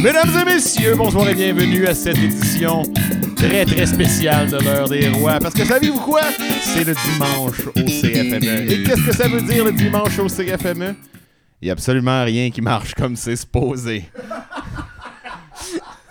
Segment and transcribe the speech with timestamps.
[0.00, 2.84] Mesdames, et messieurs, bonsoir et bienvenue à cette édition
[3.38, 5.38] très très spéciale de l'heure des rois.
[5.38, 6.22] Parce que savez-vous quoi?
[6.60, 8.70] C'est le dimanche au CFME.
[8.70, 10.94] Et qu'est-ce que ça veut dire le dimanche au CFME?
[11.60, 14.04] Il n'y a absolument rien qui marche comme c'est supposé.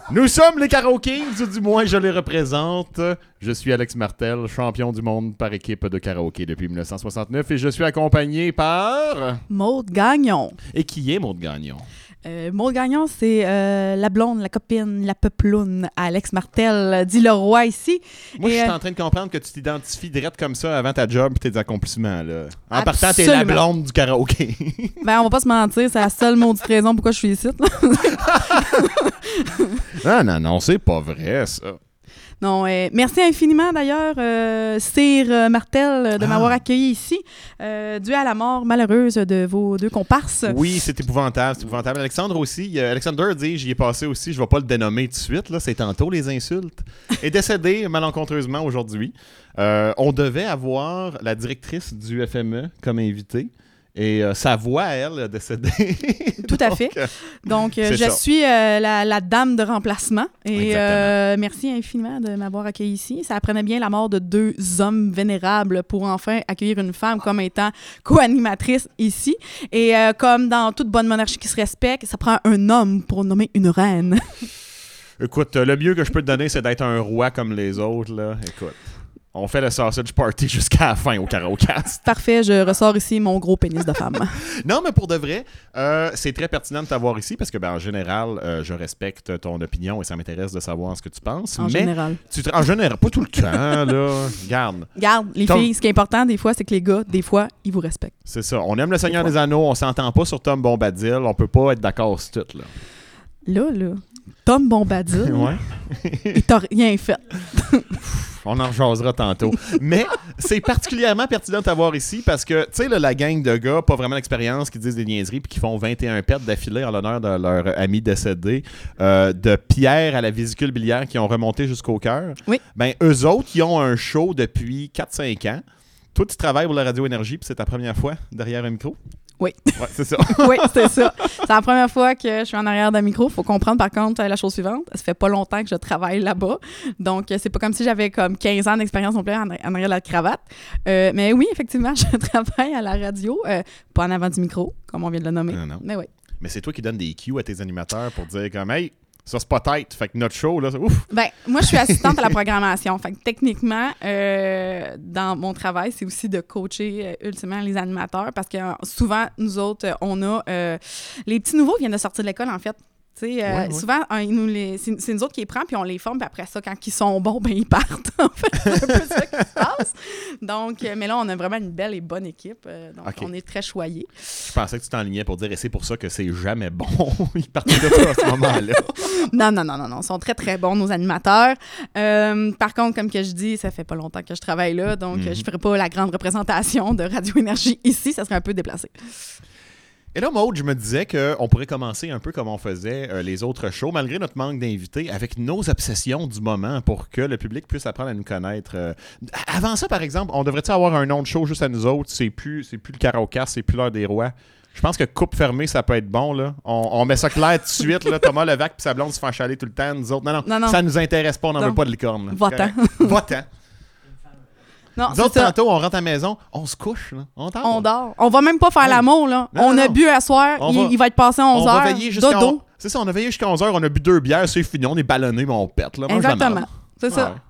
[0.10, 3.02] Nous sommes les Karaokés, ou du moins je les représente.
[3.42, 7.68] Je suis Alex Martel, champion du monde par équipe de karaoké depuis 1969 et je
[7.68, 9.38] suis accompagné par...
[9.50, 10.54] Maude Gagnon.
[10.74, 11.78] Et qui est Maud Gagnon?
[12.28, 17.22] Euh, Maude Gagnon, c'est euh, la blonde, la copine, la peuplonne à Alex Martel, dit
[17.22, 18.02] le roi ici.
[18.38, 20.78] Moi, Et, je suis euh, en train de comprendre que tu t'identifies direct comme ça
[20.78, 22.24] avant ta job et tes accomplissements.
[22.24, 22.48] Là.
[22.70, 24.56] En partant, t'es la blonde du karaoké.
[25.04, 27.48] Ben, on va pas se mentir, c'est la seule maudite raison pourquoi je suis ici.
[30.04, 31.78] non, non, non, c'est pas vrai, ça.
[32.40, 36.28] Non, euh, merci infiniment d'ailleurs, euh, Sir euh, Martel, euh, de Ah.
[36.28, 37.20] m'avoir accueilli ici,
[37.60, 40.46] euh, dû à la mort malheureuse de vos deux comparses.
[40.56, 42.00] Oui, c'est épouvantable, c'est épouvantable.
[42.00, 45.18] Alexandre aussi, Alexander dit, j'y ai passé aussi, je vais pas le dénommer tout de
[45.18, 46.80] suite, là, c'est tantôt les insultes,
[47.24, 49.14] est décédé malencontreusement aujourd'hui.
[49.58, 53.48] On devait avoir la directrice du FME comme invitée.
[54.00, 55.72] Et euh, sa voix, elle, est décédée.
[56.48, 56.92] Tout à Donc, fait.
[56.98, 57.08] euh,
[57.46, 58.10] Donc, euh, je ça.
[58.12, 60.28] suis euh, la, la dame de remplacement.
[60.46, 60.74] Et
[61.38, 63.24] merci infiniment de m'avoir accueilli ici.
[63.24, 67.40] Ça apprenait bien la mort de deux hommes vénérables pour enfin accueillir une femme comme
[67.40, 67.72] étant
[68.04, 69.36] co-animatrice ici.
[69.72, 73.50] Et comme dans toute bonne monarchie qui se respecte, ça prend un homme pour nommer
[73.56, 74.20] une reine.
[75.20, 78.14] Écoute, le mieux que je peux te donner, c'est d'être un roi comme les autres,
[78.14, 78.38] là.
[78.44, 78.76] Écoute,
[79.38, 82.04] on fait le sausage party jusqu'à la fin au karaokast.
[82.06, 84.14] Parfait, je ressors ici mon gros pénis de femme.
[84.66, 85.46] Non, mais pour de vrai,
[85.76, 89.40] euh, c'est très pertinent de t'avoir ici parce que, ben, en général, euh, je respecte
[89.40, 91.60] ton opinion et ça m'intéresse de savoir ce que tu penses.
[91.60, 92.16] En mais général.
[92.32, 93.52] tu te- en général, pas tout le temps,
[93.86, 94.28] là.
[94.50, 97.04] Garde, Garde, les Tom- filles, ce qui est important des fois, c'est que les gars,
[97.08, 98.16] des fois, ils vous respectent.
[98.26, 98.60] c'est ça.
[98.62, 101.74] On aime le Seigneur des Anneaux, on s'entend pas sur Tom Bombadil, on peut pas
[101.74, 102.64] être d'accord sur tout, là.
[103.46, 103.92] Là, là,
[104.44, 105.56] Tom Bombadil, Ouais.
[106.26, 107.18] il t'a rien fait.
[108.46, 109.52] On en jasera tantôt.
[109.82, 110.06] Mais
[110.38, 113.96] c'est particulièrement pertinent de t'avoir ici parce que, tu sais, la gang de gars, pas
[113.96, 117.28] vraiment d'expérience, qui disent des niaiseries puis qui font 21 pertes d'affilée en l'honneur de
[117.28, 118.64] leur ami décédé,
[119.00, 122.34] euh, de pierre à la vésicule biliaire qui ont remonté jusqu'au cœur.
[122.48, 122.60] Oui.
[122.76, 125.62] Ben, eux autres, qui ont un show depuis 4-5 ans.
[126.14, 128.96] Toi, tu travailles pour la Radio Énergie puis c'est ta première fois derrière un micro?
[129.40, 129.52] Oui.
[129.80, 130.18] Ouais, c'est ça.
[130.48, 131.14] oui, c'est ça.
[131.28, 133.30] C'est la première fois que je suis en arrière d'un micro.
[133.30, 134.84] faut comprendre, par contre, la chose suivante.
[134.96, 136.58] Ça fait pas longtemps que je travaille là-bas.
[137.00, 139.74] Donc, euh, c'est pas comme si j'avais comme 15 ans d'expérience non plus en, en
[139.76, 140.42] arrière de la cravate.
[140.88, 143.40] Euh, mais oui, effectivement, je travaille à la radio.
[143.48, 143.62] euh,
[143.94, 145.54] pas en avant du micro, comme on vient de le nommer.
[145.54, 145.80] Non, non.
[145.84, 146.06] Mais oui.
[146.42, 148.92] Mais c'est toi qui donnes des cues à tes animateurs pour dire comme, hey,
[149.28, 149.94] ça c'est pas tête.
[149.94, 151.06] Fait que notre show, là, ouf.
[151.12, 152.98] Ben, moi, je suis assistante à la programmation.
[152.98, 158.32] Fait que techniquement, euh, dans mon travail, c'est aussi de coacher euh, ultimement les animateurs
[158.34, 160.44] parce que euh, souvent, nous autres, euh, on a.
[160.50, 160.78] euh,
[161.26, 162.76] les petits nouveaux viennent de sortir de l'école, en fait.
[163.26, 163.72] Euh, Ouais, ouais.
[163.74, 165.98] Souvent, un, ils nous les- c'est c'est nous autres qui les prend, puis on les
[165.98, 168.12] forme, puis après ça, quand ils sont bons, ben ils partent.
[168.20, 169.94] En fait, c'est un peu ça qui se passe.
[170.42, 172.66] Donc, euh, mais là, on a vraiment une belle et bonne équipe.
[172.68, 174.06] euh, donc, on est très choyés.
[174.48, 176.86] Je pensais que tu t'enlignais pour dire, et c'est pour ça que c'est jamais bon.
[177.36, 178.74] Ils partent de ça à ce moment-là.
[179.34, 180.00] Non, non, non, non, non.
[180.02, 181.56] Ils sont très, très bons, nos animateurs.
[181.94, 185.18] Par contre, comme que je dis, ça fait pas longtemps que je travaille là, donc
[185.18, 185.28] Mhm.
[185.28, 188.14] euh, je ferai pas la grande représentation de Radio Énergie ici.
[188.14, 188.90] Ça serait un peu déplacé.
[190.16, 193.22] Et là, Maud, je me disais qu'on pourrait commencer un peu comme on faisait euh,
[193.22, 197.38] les autres shows, malgré notre manque d'invités, avec nos obsessions du moment pour que le
[197.38, 198.72] public puisse apprendre à nous connaître.
[198.74, 198.94] Euh,
[199.46, 202.10] avant ça, par exemple, on devrait-tu avoir un nom de show juste à nous autres?
[202.12, 204.32] C'est plus, c'est plus le karaoke, c'est plus l'heure des rois.
[204.74, 206.34] Je pense que coupe fermée, ça peut être bon.
[206.34, 206.56] Là.
[206.64, 208.04] On, on met ça clair tout de suite.
[208.06, 208.20] Là.
[208.20, 209.94] Thomas Levac et sa blonde se font chaler tout le temps.
[209.94, 210.68] Nous autres, non, non, Non, non.
[210.68, 211.48] ça nous intéresse pas.
[211.50, 212.30] On n'en veut pas de licorne.
[212.36, 212.70] Va-t'en.
[213.00, 213.42] Va-t'en.
[214.98, 217.12] Non, Nous autres, tantôt, on rentre à la maison, on se couche.
[217.14, 217.26] Là.
[217.36, 217.62] On dort.
[217.66, 218.14] On dort.
[218.18, 218.90] On va même pas faire Ouais.
[218.90, 219.48] l'amour, là.
[219.54, 219.94] Non, on non, a non.
[219.94, 220.58] bu à soir.
[220.60, 221.84] On il, va- il va être passé 11 On va heures.
[221.84, 222.62] veiller jusqu'à Dodo.
[222.80, 224.96] C'est ça, on a veillé jusqu'à 11h, on a bu deux bières, c'est fini, on
[224.98, 225.98] est ballonné, mais on pète.
[225.98, 226.08] Là.
[226.10, 226.62] Exactement.
[227.00, 227.36] C'est ça.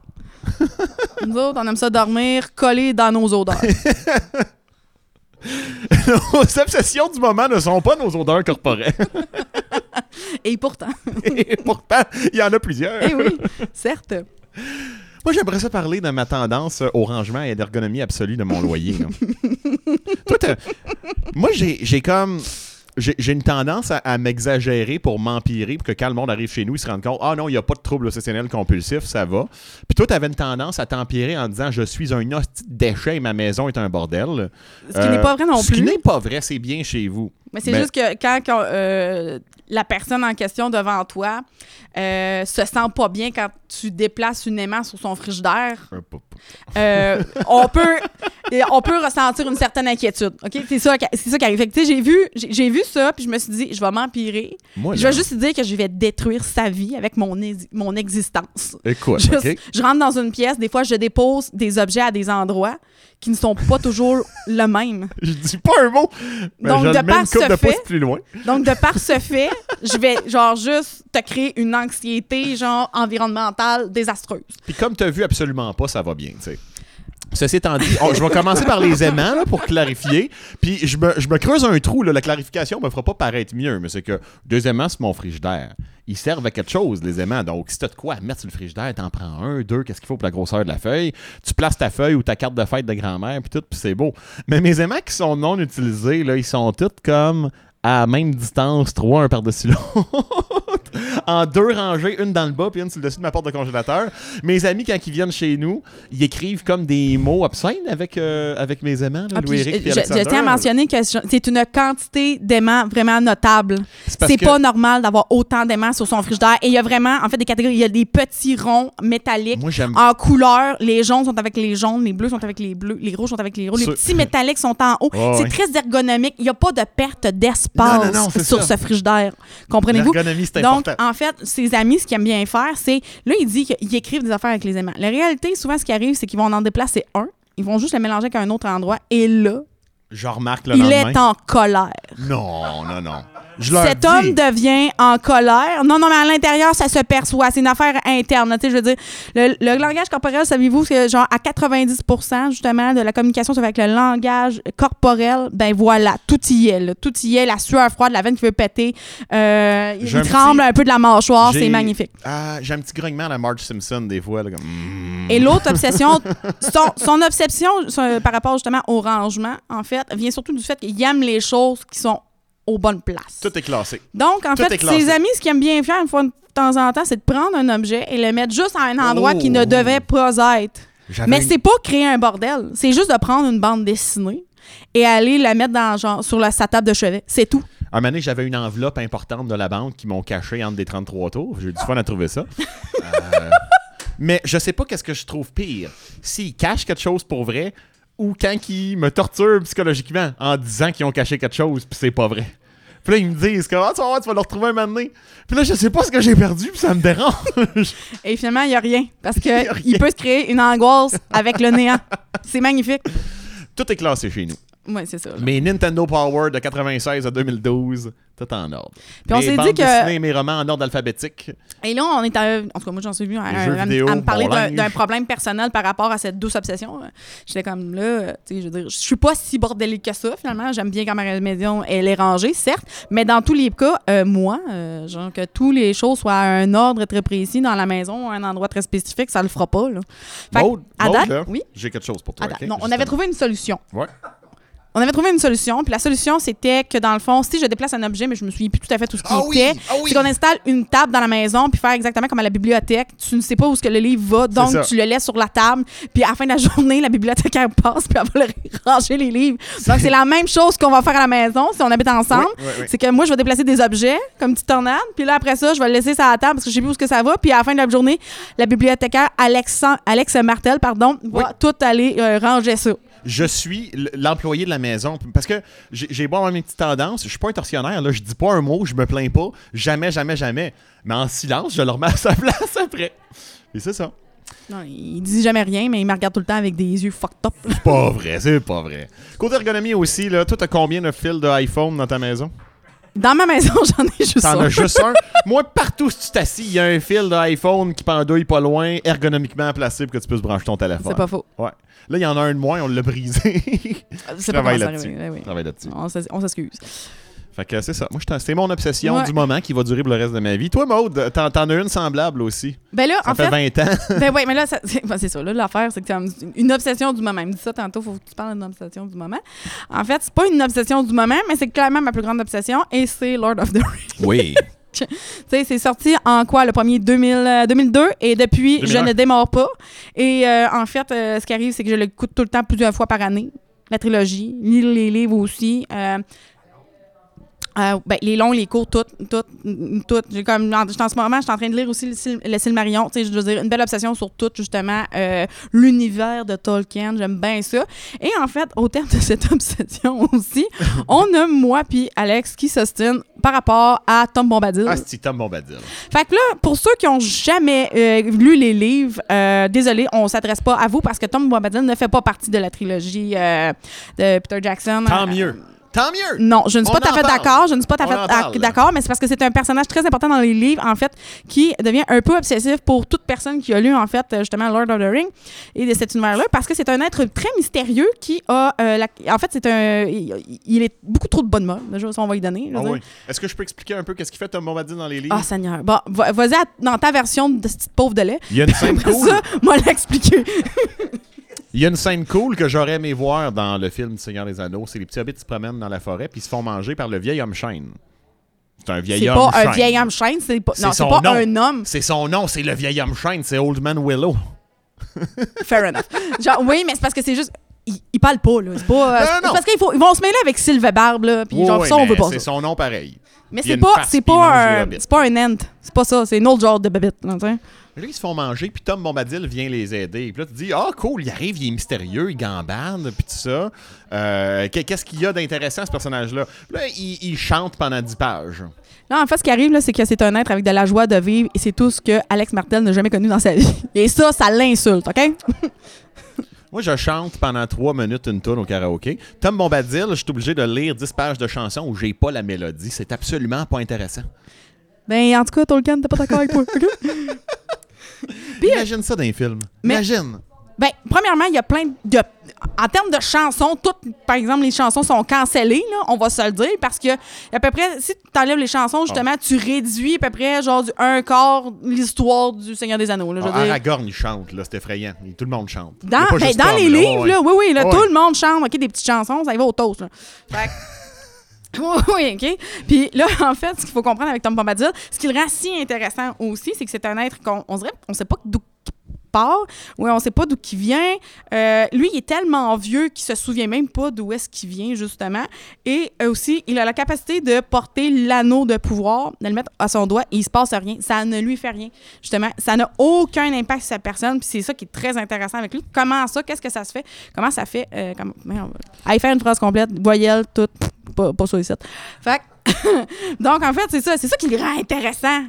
[1.27, 3.59] Nous autres, on aime ça dormir collés dans nos odeurs.
[6.07, 8.93] Nos obsessions du moment ne sont pas nos odeurs corporelles.
[10.43, 10.87] Et pourtant,
[11.25, 12.01] Et pourtant,
[12.33, 13.01] il y en a plusieurs.
[13.03, 13.37] eh oui,
[13.73, 14.13] certes.
[15.27, 18.61] Moi, j'aimerais ça parler de ma tendance au rangement et à l'ergonomie absolue de mon
[18.61, 18.95] loyer.
[20.25, 20.37] Toi,
[21.35, 22.39] moi, j'ai comme.
[22.95, 26.63] j'ai une tendance à, à m'exagérer pour m'empirer, pour que quand le monde arrive chez
[26.63, 29.03] nous, ils se rendent compte Ah non, il n'y a pas de trouble obsessionnel compulsif,
[29.03, 29.47] ça va.
[29.85, 32.77] Puis toi, tu avais une tendance à t'empirer en disant Je suis un hostie de
[32.77, 34.49] déchet et ma maison est un bordel.
[34.87, 35.91] Ce qui Euh, n'est pas vrai non Ce qui plus.
[35.91, 37.33] n'est pas vrai, c'est bien chez vous.
[37.57, 41.41] Mais c'est Ben- juste que quand, quand, euh, la personne en question devant toi
[41.97, 45.89] euh, se sent pas bien quand tu déplaces une aimant sur son frigidaire,
[46.77, 47.97] euh, on peut
[48.71, 50.33] on peut ressentir une certaine inquiétude.
[50.43, 50.57] OK?
[50.69, 51.65] C'est ça, c'est ça qui arrive.
[51.75, 54.55] J'ai vu, j'ai vu ça, puis je me suis dit, je vais m'empirer.
[54.77, 57.35] Je vais juste dire que je vais détruire sa vie avec mon,
[57.71, 58.77] mon existence.
[58.85, 59.59] Écoute, Juste?
[59.73, 62.77] Je rentre dans une pièce, des fois, je dépose des objets à des endroits
[63.19, 64.17] qui ne sont pas toujours
[64.47, 65.09] le même.
[65.21, 66.09] Je dis pas un mot.
[66.59, 68.19] mais Donc, de par ce fait- plus loin.
[68.45, 69.49] Donc, de par ce fait,
[69.81, 74.41] je vais, genre, juste te créer une anxiété, genre, environnementale désastreuse.
[74.65, 76.59] Puis comme tu as vu absolument pas, ça va bien, tu sais.
[77.37, 80.31] Ceci étant dit, je vais commencer par les aimants là, pour clarifier.
[80.59, 82.01] Puis je me, je me creuse un trou.
[82.01, 82.11] Là.
[82.11, 85.75] La clarification me fera pas paraître mieux, mais c'est que deux aimants, c'est mon frigidaire.
[86.07, 87.43] Ils servent à quelque chose, les aimants.
[87.43, 90.01] Donc, si tu as de quoi mettre sur le frigidaire, t'en prends un, deux, qu'est-ce
[90.01, 91.11] qu'il faut pour la grosseur de la feuille?
[91.45, 93.93] Tu places ta feuille ou ta carte de fête de grand-mère, puis tout, puis c'est
[93.93, 94.13] beau.
[94.47, 97.51] Mais mes aimants qui sont non utilisés, là, ils sont tous comme
[97.83, 100.65] à même distance, trois un par-dessus l'autre,
[101.25, 103.45] en deux rangées, une dans le bas puis une sur le dessus de ma porte
[103.45, 104.07] de congélateur.
[104.43, 105.81] Mes amis, quand ils viennent chez nous,
[106.11, 110.39] ils écrivent comme des mots obscènes avec, euh, avec mes aimants, là, Ah, je, tiens
[110.39, 113.77] à mentionner que c'est une quantité d'aimants vraiment notable.
[114.07, 116.57] C'est que- pas normal d'avoir autant d'aimants sur son frigidaire.
[116.61, 117.75] Et il y a vraiment, en fait, des catégories.
[117.75, 120.75] Il y a des petits ronds métalliques Moi, en couleur.
[120.79, 123.39] Les jaunes sont avec les jaunes, les bleus sont avec les bleus, les rouges sont
[123.39, 123.81] avec les rouges.
[123.81, 125.09] Les petits métalliques sont en haut.
[125.37, 126.35] C'est très ergonomique.
[126.37, 128.75] Il n'y a pas de perte d'espace sur ça.
[128.75, 129.33] ce frigidaire.
[129.69, 130.13] Comprenez-vous?
[130.61, 131.09] Donc, important.
[131.09, 133.01] en fait, ses amis, ce qu'ils aiment bien faire, c'est.
[133.25, 134.93] Là, il dit qu'ils écrivent des affaires avec les aimants.
[134.97, 137.27] La réalité, souvent, ce qui arrive, c'est qu'ils vont en déplacer un.
[137.57, 138.97] Ils vont juste le mélanger avec un autre endroit.
[139.09, 139.61] Et là,
[140.11, 141.09] Je remarque le il lendemain.
[141.09, 141.91] est en colère.
[142.19, 143.23] Non, non, non.
[143.59, 144.07] Je leur Cet dis.
[144.07, 145.83] homme devient en colère.
[145.83, 147.49] Non, non, mais à l'intérieur, ça se perçoit.
[147.51, 148.55] C'est une affaire interne.
[148.59, 148.95] Tu sais, je veux dire,
[149.35, 153.87] le, le langage corporel, savez-vous que genre à 90% justement de la communication avec le
[153.87, 155.49] langage corporel.
[155.53, 156.79] Ben voilà, tout y est.
[156.79, 156.95] là.
[156.95, 157.45] Tout y est.
[157.45, 158.93] La sueur froide, la veine qui veut péter.
[159.33, 161.51] Euh, il un tremble petit- un peu de la mâchoire.
[161.53, 162.11] C'est magnifique.
[162.23, 164.43] Ah, j'ai un petit grognement à la Marge Simpson des fois.
[164.43, 165.31] Là, comme, mm.
[165.31, 166.19] Et l'autre obsession,
[166.61, 170.79] son, son obsession son- par rapport justement au rangement, en fait, vient surtout du fait
[170.79, 172.19] qu'il aime les choses qui sont
[172.67, 173.39] aux bonnes places.
[173.41, 174.01] Tout est classé.
[174.13, 176.75] Donc, en Tout fait, ses amis, ce qu'ils aiment bien faire une fois de temps
[176.77, 179.39] en temps, c'est de prendre un objet et le mettre juste à un endroit Oh.
[179.39, 180.81] qui ne devait pas être.
[181.27, 182.69] Mais une- c'est pas créer un bordel.
[182.73, 184.43] C'est juste de prendre une bande dessinée
[184.93, 187.23] et aller la mettre dans, genre, sur la, sa table de chevet.
[187.25, 187.63] C'est tout.
[187.91, 190.83] Un moment donné, j'avais une enveloppe importante de la banque qui m'ont caché entre des
[190.83, 191.57] 33 tours.
[191.61, 192.45] J'ai du fun à trouver ça.
[193.03, 193.49] Euh,
[194.19, 195.91] mais je sais pas qu'est-ce que je trouve pire.
[196.21, 197.73] S'ils cachent quelque chose pour vrai
[198.17, 202.11] ou quand ils me torturent psychologiquement en disant qu'ils ont caché quelque chose puis c'est
[202.11, 202.45] pas vrai.
[203.03, 204.73] Puis là, ils me disent que ah, tu vas voir, tu vas le retrouver un
[204.73, 205.13] moment donné.
[205.47, 207.35] Puis là, je sais pas ce que j'ai perdu puis ça me dérange.
[208.25, 209.05] Et finalement, il n'y a rien.
[209.21, 211.99] Parce Y qu'il peut se créer une angoisse avec le néant.
[212.43, 213.03] C'est magnifique.
[213.75, 214.55] Tout est classé chez nous.
[214.87, 215.29] Oui, c'est ça.
[215.31, 215.35] là.
[215.41, 218.91] Mes Nintendo Power de 96 à 2012, tout en ordre.
[219.25, 221.51] Puis on s'est dit que- mes romans en ordre alphabétique.
[221.83, 223.67] Et là, on est à, en tout cas, moi, j'en suis venu à, à- à
[223.67, 226.99] me- vidéo, à me parler d'un problème personnel par rapport à cette douce obsession.
[227.45, 230.35] J'étais comme là, tu sais, je veux dire, je suis pas si bordélique que ça,
[230.37, 230.71] finalement.
[230.71, 234.23] J'aime bien quand ma maison, elle est rangée, certes, mais dans tous les cas, euh,
[234.25, 237.85] moi, euh, genre que tous les choses soient à un ordre très précis dans la
[237.85, 239.99] maison, un endroit très spécifique, ça le fera pas, là.
[240.53, 241.61] Fait Maud, à Maud, date, là, oui?
[241.73, 242.47] j'ai quelque chose pour toi.
[242.47, 243.79] À non, on avait trouvé une solution.
[243.93, 244.05] Ouais.
[244.97, 247.67] On avait trouvé une solution, puis la solution, c'était que dans le fond, si je
[247.67, 249.59] déplace un objet, mais je me souviens plus tout à fait tout ce qui oui,
[249.59, 250.09] était, ah oui.
[250.11, 253.09] c'est qu'on installe une table dans la maison, puis faire exactement comme à la bibliothèque.
[253.29, 255.37] Tu ne sais pas où ce que le livre va, donc tu le laisses sur
[255.37, 255.83] la table,
[256.15, 259.17] puis à la fin de la journée, la bibliothécaire passe, puis elle va le- ranger
[259.17, 259.57] les livres.
[259.85, 262.47] Donc c'est la même chose qu'on va faire à la maison si on habite ensemble.
[262.57, 262.85] Oui, oui, oui.
[262.89, 265.55] C'est que moi, je vais déplacer des objets, comme une petite tornade, puis là, après
[265.55, 266.93] ça, je vais le laisser ça à la table parce que je sais plus où
[266.93, 268.19] ce que ça va, puis à la fin de la journée,
[268.57, 271.43] la bibliothécaire Alexa, Alex Martel, pardon, va Oui.
[271.59, 272.91] tout aller euh, ranger ça.
[273.27, 275.19] Je suis l'employé de la maison.
[275.33, 277.23] Parce que j'ai beau avoir mes petites tendances.
[277.23, 278.01] Je suis pas un tortionnaire.
[278.01, 278.11] Là.
[278.11, 279.49] Je dis pas un mot, je me plains pas.
[279.73, 280.73] Jamais, jamais, jamais.
[281.03, 283.11] Mais en silence, je le remets à sa place après.
[283.75, 284.11] Et c'est ça.
[284.69, 287.11] Non, il dit jamais rien, mais il me regarde tout le temps avec des yeux
[287.11, 287.53] fucked up.
[287.67, 289.09] C'est pas vrai, c'est pas vrai.
[289.37, 292.49] Côté ergonomie aussi, là, toi, t'as combien de fils de iPhone dans ta maison?
[293.17, 294.65] Dans ma maison, j'en ai juste T'en un.
[294.65, 295.13] as juste un?
[295.45, 298.97] Moi, partout où tu t'assis, il y a un fil d'iPhone qui pendouille pas loin,
[299.03, 301.05] ergonomiquement placé pour que tu puisses brancher ton téléphone.
[301.07, 301.45] C'est pas faux.
[301.57, 301.71] Ouais.
[302.09, 303.61] Là, il y en a un de moins, on l'a brisé.
[304.37, 305.09] C'est pas là-dessus.
[305.17, 305.41] ouais, oui.
[305.93, 306.71] On s'excuse.
[307.57, 308.07] Fait que c'est ça.
[308.11, 309.23] Moi, c'est mon obsession Ouais.
[309.23, 310.69] du moment qui va durer pour le reste de ma vie.
[310.69, 312.77] Toi, Maude, t'en, as une semblable aussi.
[312.93, 313.95] Ben là, Ça en fait, fait, 20 ans.
[314.19, 315.41] ben ouais, mais là, c'est ben c'est ça.
[315.41, 317.41] Là, l'affaire, c'est que c'est une obsession du moment.
[317.41, 319.39] Il me dit ça tantôt, faut que tu parles d'une obsession du moment.
[319.89, 322.83] En fait, c'est pas une obsession du moment, mais c'est clairement ma plus grande obsession
[322.91, 324.25] et c'est Lord of the Rings.
[324.27, 324.55] oui.
[324.93, 325.05] Tu
[325.49, 328.93] sais, c'est sorti en quoi, le premier 2000, euh, 2002, et depuis, 2001.
[328.93, 329.67] je ne démarre pas.
[330.15, 332.63] Et euh, en fait, euh, ce qui arrive, c'est que je l'écoute tout le temps
[332.63, 333.51] plusieurs fois par année,
[333.91, 335.85] la trilogie, lire les livres aussi.
[337.77, 339.43] Euh, ben, les longs, les courts, tout, tout,
[340.07, 340.21] tout.
[340.31, 342.57] J'ai comme, en, ce moment, je suis en train de lire aussi le, le.
[342.57, 347.15] Tu sais, je veux dire, une belle obsession sur tout, justement, euh, l'univers de Tolkien.
[347.17, 347.85] J'aime bien ça.
[348.19, 350.65] Et en fait, au terme de cette obsession aussi,
[351.07, 354.85] on a moi puis Alex qui s'ostine par rapport à Tom Bombadil.
[354.87, 355.77] Ah, c'est Tom Bombadil?
[356.11, 359.21] Fait que là, pour ceux qui ont jamais euh, lu les livres,
[359.67, 362.57] désolé, on s'adresse pas à vous parce que Tom Bombadil ne fait pas partie de
[362.57, 365.05] la trilogie de Peter Jackson.
[365.07, 365.55] Tant mieux.
[365.91, 366.37] Tant mieux.
[366.39, 367.67] non, je ne suis On pas tout à fait d'accord.
[367.67, 369.87] Je ne suis pas tout à fait d'accord, mais c'est parce que c'est un personnage
[369.87, 371.11] très important dans les livres, en fait,
[371.47, 374.89] qui devient un peu obsessif pour toute personne qui a lu, en fait, justement, Lord
[374.89, 375.29] of the Rings
[375.75, 378.75] et de cet univers-là, parce que c'est un être très mystérieux qui a.
[378.79, 380.05] euh, la- En fait, c'est un.
[380.05, 382.71] Il, est beaucoup trop de bonne mode, déjà, ça, on va lui donner.
[382.75, 382.99] Ah oui.
[383.27, 385.35] Est-ce que je peux expliquer un peu qu'est-ce qu'il fait Tom Bombadil dans les livres?
[385.37, 385.83] Ah, Seigneur.
[385.83, 388.39] Bon, va- vas-y dans ta version de ce petit pauvre de lait.
[388.51, 389.13] Il y a une scène cool.
[389.13, 390.43] ça, moi l'expliquer.
[391.77, 394.47] Il y a une scène cool que j'aurais aimé voir dans le film du Seigneur
[394.47, 394.85] des Anneaux.
[394.87, 396.95] C'est les petits hobbits qui se promènent dans la forêt puis ils se font manger
[396.95, 397.89] par le vieil homme chêne.
[398.83, 399.71] C'est un vieil C'est homme pas un chêne.
[399.73, 400.71] vieil homme chêne, c'est pas.
[400.75, 401.31] C'est Non, c'est son pas nom.
[401.35, 401.83] un homme.
[401.85, 404.35] C'est son nom, c'est le vieil homme chêne, c'est Old Man Willow.
[405.65, 406.01] Fair enough.
[406.43, 407.51] Genre, oui, mais c'est parce que c'est juste.
[407.85, 408.71] Ils, ils parlent pas, là.
[408.75, 409.15] C'est pas.
[409.15, 409.53] euh, Non, c'est non.
[409.53, 411.45] parce qu'ils faut- ils vont se mêler avec Sylve Barbe, là.
[411.45, 413.19] Puis genre, ça, on veut pas C'est son nom pareil.
[413.51, 415.57] Mais il c'est pas, c'est il pas, un, c'est pas un ent.
[415.81, 416.25] C'est pas ça.
[416.25, 417.37] C'est un autre genre de bébête, là.
[417.97, 420.31] Là, ils se font manger, puis Tom Bombadil vient les aider.
[420.31, 423.35] Puis là, tu dis, ah, cool, il arrive, il est mystérieux, il gambade, puis tout
[423.35, 423.71] ça.
[424.13, 426.45] Euh, qu'est- Qu'est-ce qu'il y a d'intéressant, ce personnage-là?
[426.69, 428.63] Là, il, il chante pendant 10 pages.
[429.09, 430.85] Là, en fait, ce qui arrive, là, c'est que c'est un être avec de la
[430.85, 433.53] joie de vivre et c'est tout ce que Alex Martel n'a jamais connu dans sa
[433.55, 433.67] vie.
[433.95, 435.31] Et ça, ça l'insulte, OK?
[436.71, 439.17] Moi, je chante pendant 3 minutes une tune au karaoké.
[439.39, 442.43] Tom Bombadil, je suis obligé de lire 10 pages de chansons où j'ai pas la
[442.43, 442.89] mélodie.
[442.91, 444.23] C'est absolument pas intéressant.
[445.07, 446.85] Ben, en tout cas, Tolkien, t'es pas d'accord avec moi, OK?
[448.59, 449.59] Puis, Imagine ça dans les films.
[449.83, 450.39] mais- Imagine.
[450.79, 452.19] Ben, premièrement, il y a plein de.
[452.79, 456.39] En termes de chansons, toutes, par exemple, les chansons sont cancellées, là, on va se
[456.45, 457.09] le dire, parce que
[457.51, 459.37] à peu près, si tu enlèves les chansons, justement, Ah.
[459.37, 463.33] tu réduis à peu près, genre, du un quart l'histoire du Seigneur des Anneaux.
[463.33, 463.71] Là, je veux Ah, dire.
[463.71, 465.13] Aragorn, il chante, là, c'est effrayant.
[465.35, 465.95] Tout le monde chante.
[466.03, 466.99] Dans, ben, juste dans Tom, les là.
[466.99, 469.43] livres, Ouais, là, oui, oui, là, Ouais, tout le monde chante, OK, des petites chansons,
[469.45, 470.09] ça y va au toast, là.
[470.47, 471.06] Fait que-
[471.79, 472.57] Oui, oui, OK.
[472.87, 475.47] Puis là, en fait, ce qu'il faut comprendre avec Tom Bombadil, ce qui le rend
[475.47, 478.91] si intéressant aussi, c'est que c'est un être qu'on on on sait pas d'où il
[479.31, 479.65] part,
[479.97, 481.15] ouais, on sait pas d'où il vient.
[481.53, 484.95] Euh, lui, il est tellement vieux qu'il se souvient même pas d'où est-ce qu'il vient,
[484.95, 485.43] justement.
[485.85, 489.71] Et euh, aussi, il a la capacité de porter l'anneau de pouvoir, de le mettre
[489.77, 490.97] à son doigt et il se passe rien.
[491.01, 491.89] Ça ne lui fait rien,
[492.21, 492.49] justement.
[492.57, 495.73] Ça n'a aucun impact sur sa personne, puis c'est ça qui est très intéressant avec
[495.73, 495.83] lui.
[495.93, 496.41] Comment ça?
[496.41, 497.05] Qu'est-ce que ça se fait?
[497.35, 497.87] Comment ça fait?
[497.93, 498.13] Euh,
[499.05, 500.67] allez faire une phrase complète, voyelle, tout,
[501.17, 501.73] pas, pas ici.
[502.21, 503.03] Fait que-
[503.43, 504.15] donc, en fait, c'est ça.
[504.17, 505.43] C'est ça qui le rend intéressant.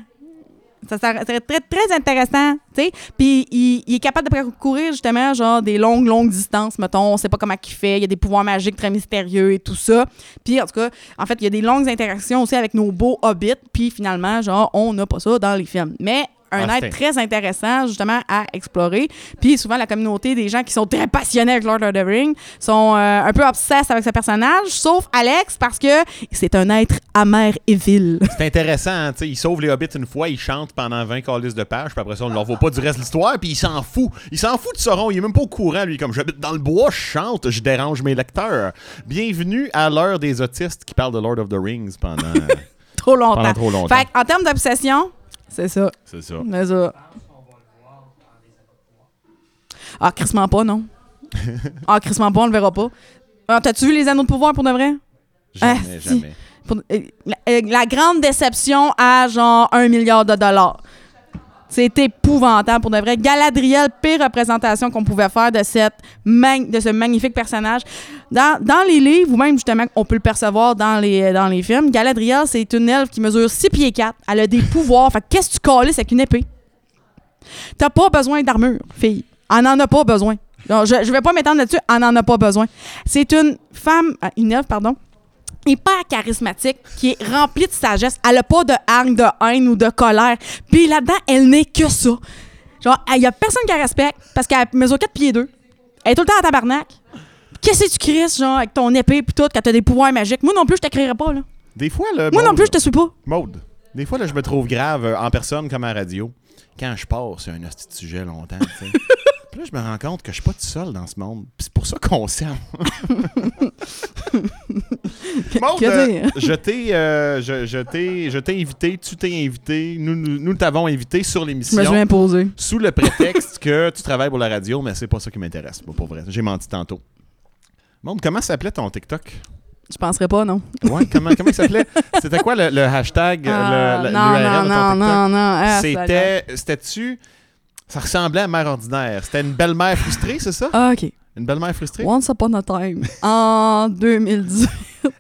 [0.88, 2.92] Ça serait très, très intéressant, tu sais.
[3.18, 7.12] Puis il, il est capable de parcourir justement genre des longues, longues distances, mettons.
[7.12, 7.98] On sait pas comment il fait.
[7.98, 10.06] Il y a des pouvoirs magiques très mystérieux et tout ça.
[10.44, 12.92] Puis en tout cas, en fait, il y a des longues interactions aussi avec nos
[12.92, 13.54] beaux hobbits.
[13.72, 15.94] Puis finalement, genre, on n'a pas ça dans les films.
[16.00, 19.08] Mais un Ah, être c'était- très intéressant justement à explorer.
[19.40, 22.34] Puis souvent, la communauté des gens qui sont très passionnés avec Lord of the Rings
[22.58, 25.88] sont euh, un peu obsesses avec ce personnage, sauf Alex parce que
[26.32, 28.18] c'est un être amer et vil.
[28.38, 31.20] C'est intéressant, hein, tu sais, il sauve les hobbits une fois, il chante pendant 20
[31.22, 33.38] calices de pages, puis après ça, on ne leur vaut pas du reste de l'histoire,
[33.38, 34.10] puis il s'en fout.
[34.30, 36.52] Il s'en fout de Sauron, il est même pas au courant, lui, comme j'habite dans
[36.52, 38.72] le bois, je chante, je dérange mes lecteurs.
[39.06, 42.22] Bienvenue à l'heure des autistes qui parlent de Lord of the Rings pendant,
[42.96, 43.36] trop longtemps.
[43.36, 43.96] pendant trop longtemps.
[43.96, 45.10] Fait en termes d'obsession,
[45.48, 45.90] c'est ça.
[46.04, 46.34] C'est ça.
[46.50, 46.94] C'est ça.
[50.00, 50.84] Ah, crissement pas, non.
[51.86, 52.88] ah, crissement pas, on le verra pas.
[53.48, 54.94] Ah, T'as-tu vu les anneaux de pouvoir pour de vrai?
[55.54, 56.32] Jamais, Ah, jamais.
[56.66, 60.80] Pour- euh, la, euh, la grande déception à genre un milliard de dollars.
[61.68, 63.16] C'est épouvantable pour de vrai.
[63.16, 65.94] Galadriel, pire représentation qu'on pouvait faire de, cette
[66.24, 67.82] de ce magnifique personnage.
[68.30, 71.62] Dans, dans les livres, ou même justement, on peut le percevoir dans les, dans les
[71.62, 74.14] films, Galadriel, c'est une elfe qui mesure 6 pieds 4.
[74.28, 75.12] Elle a des pouvoirs.
[75.12, 76.44] Fait que qu'est-ce que tu calisses avec une épée?
[77.76, 79.24] T'as pas besoin d'armure, fille.
[79.50, 80.36] Elle n'en a pas besoin.
[80.68, 81.78] Je, je vais pas m'étendre là-dessus.
[81.88, 82.66] Elle n'en a pas besoin.
[83.06, 84.96] C'est une femme, euh, une elfe, pardon,
[85.68, 88.18] hyper charismatique, qui est remplie de sagesse.
[88.28, 90.36] Elle a pas de hargne, de haine ou de colère.
[90.70, 92.10] Puis là-dedans, elle n'est que ça.
[92.82, 95.48] Genre, il y a personne qui la respecte parce qu'elle mesure 4 pieds 2.
[96.04, 96.88] Elle est tout le temps en tabarnak.
[97.60, 100.42] Qu'est-ce que tu crises, genre, avec ton épée puis tout, quand t'as des pouvoirs magiques?
[100.42, 101.40] Moi non plus, je t'écrirais pas, là.
[101.74, 102.30] Des fois, là.
[102.32, 103.08] Moi non plus, je te suis pas.
[103.26, 103.60] Maude,
[103.94, 106.32] des fois, là, je me trouve grave euh, en personne comme à la radio.
[106.78, 108.92] Quand je pars, c'est un hostie de sujet longtemps, tu sais.
[109.50, 111.46] Puis là, je me rends compte que je suis pas tout seul dans ce monde.
[111.56, 112.56] Puis c'est pour ça qu'on s'aime.
[114.68, 120.14] Maude, que euh, je t'ai euh, je, je t'ai je invité, tu t'es invité, nous
[120.14, 122.48] nous, nous t'avons invité sur Je l'émission me suis imposé.
[122.56, 125.82] sous le prétexte que tu travailles pour la radio, mais c'est pas ça qui m'intéresse,
[125.86, 126.24] moi, pour vrai.
[126.28, 127.00] J'ai menti tantôt.
[128.02, 129.22] Maude, comment s'appelait ton TikTok?
[129.90, 130.60] Je penserais pas, non.
[130.84, 131.86] Ouais, comment, comment il s'appelait?
[132.20, 135.60] C'était quoi le, le hashtag, Ah, le, non, non, de ton non, non, non.
[135.64, 137.18] Ah, C'était, c'était-tu,
[137.88, 139.24] ça ressemblait à mère ordinaire.
[139.24, 140.68] C'était une belle-mère frustrée, c'est ça?
[140.74, 141.10] Ah, OK.
[141.38, 142.04] Une belle-mère frustrée?
[142.04, 144.66] Once Upon a Time, en 2010.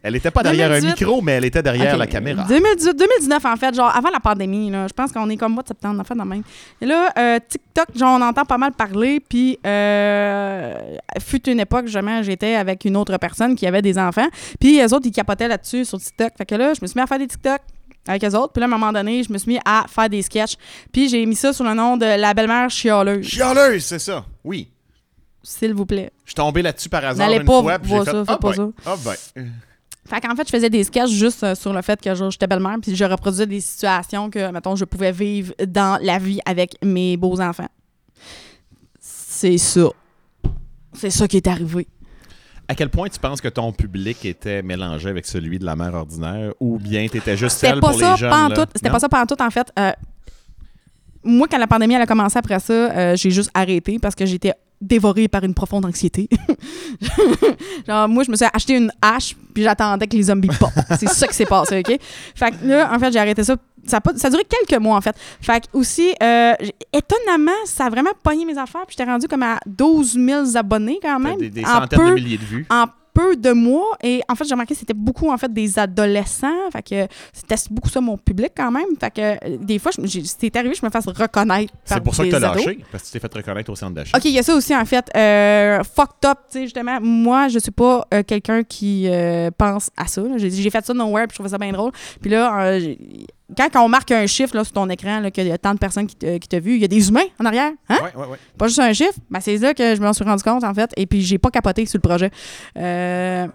[0.02, 0.86] Elle était pas derrière 2018.
[0.88, 2.42] un micro, mais elle était derrière la caméra.
[2.48, 5.62] 2018, 2019, en fait, genre avant la pandémie, là, je pense qu'on est comme mois
[5.62, 6.42] de septembre, en fait, dans même.
[6.80, 10.74] Et là, euh, TikTok, genre, on entend pas mal parler, puis euh,
[11.20, 14.26] fut une époque, jamais, j'étais avec une autre personne qui avait des enfants,
[14.58, 16.32] puis les autres, ils capotaient là-dessus sur TikTok.
[16.36, 17.60] Fait que là, je me suis mis à faire des TikTok
[18.08, 20.08] avec les autres, puis là, à un moment donné, je me suis mis à faire
[20.08, 20.56] des sketchs,
[20.92, 24.24] puis j'ai mis ça sous le nom de La belle-mère chialeuse, Chialeuse, c'est ça.
[24.42, 24.68] Oui.
[25.42, 26.10] S'il vous plaît.
[26.24, 28.22] Je suis tombé là-dessus par hasard N'allez une pas fois, puis j'ai voir fait, ça,
[28.26, 28.90] ah faites pas ben, ça.
[28.92, 28.96] ah
[29.36, 29.52] ben.
[30.08, 32.46] Fait qu'en fait, je faisais des sketchs juste euh, sur le fait que genre, j'étais
[32.46, 36.76] belle-mère, puis je reproduisais des situations que, mettons, je pouvais vivre dans la vie avec
[36.82, 37.68] mes beaux-enfants.
[39.00, 39.88] C'est ça.
[40.94, 41.86] C'est ça qui est arrivé.
[42.66, 45.94] À quel point tu penses que ton public était mélangé avec celui de la mère
[45.94, 48.30] ordinaire ou bien t'étais juste C'était pas pour ça les jeunes?
[48.30, 48.48] là?
[48.48, 48.68] pantoute.
[48.74, 48.92] C'était Non?
[48.94, 49.72] pas ça pantoute, en fait.
[49.78, 49.92] Euh,
[51.22, 54.26] moi, quand la pandémie elle a commencé après ça, euh, j'ai juste arrêté parce que
[54.26, 56.28] j'étais dévorée par une profonde anxiété.
[57.86, 60.70] Genre, moi, je me suis acheté une hache, puis j'attendais que les zombies pop.
[60.98, 61.98] C'est ça qui s'est passé, OK?
[62.34, 63.56] Fait que là, en fait, j'ai arrêté ça.
[63.86, 65.16] Ça a, pas- ça a duré quelques mois, en fait.
[65.40, 66.52] Fait que aussi, euh,
[66.92, 70.98] étonnamment, ça a vraiment pogné mes affaires, puis j'étais rendue comme à 12 000 abonnés
[71.00, 71.38] quand même.
[71.38, 72.66] Des, des en centaines peu de milliers de vues.
[72.70, 72.84] en
[73.18, 73.96] peu de mois.
[74.02, 76.70] Et en fait, j'ai remarqué que c'était beaucoup, en fait, des adolescents.
[76.72, 78.86] Fait que c'était beaucoup ça, mon public, quand même.
[79.00, 82.24] Fait que euh, des fois, c'est arrivé que je me fasse reconnaître C'est pour ça
[82.24, 84.16] que t'as lâché, parce que tu t'es fait reconnaître au centre d'achat.
[84.16, 85.10] OK, il y a ça aussi, en fait.
[85.16, 87.00] Euh, fucked up, tu sais, justement.
[87.00, 90.22] Moi, je suis pas euh, quelqu'un qui euh, pense à ça.
[90.36, 91.92] J'ai fait ça nowhere, puis je trouvais ça bien drôle.
[92.20, 92.78] Puis là,
[93.56, 96.06] quand on marque un chiffre là, sur ton écran, qu'il y a tant de personnes
[96.06, 97.72] qui t'ont vu, il y a des humains en arrière.
[97.88, 97.96] Hein?
[98.02, 98.38] Ouais, ouais, ouais.
[98.58, 99.14] Pas juste un chiffre?
[99.30, 100.90] Ben, c'est là que je me suis rendu compte, en fait.
[100.96, 102.30] Et puis, j'ai pas capoté sur le projet.
[102.76, 103.46] Euh,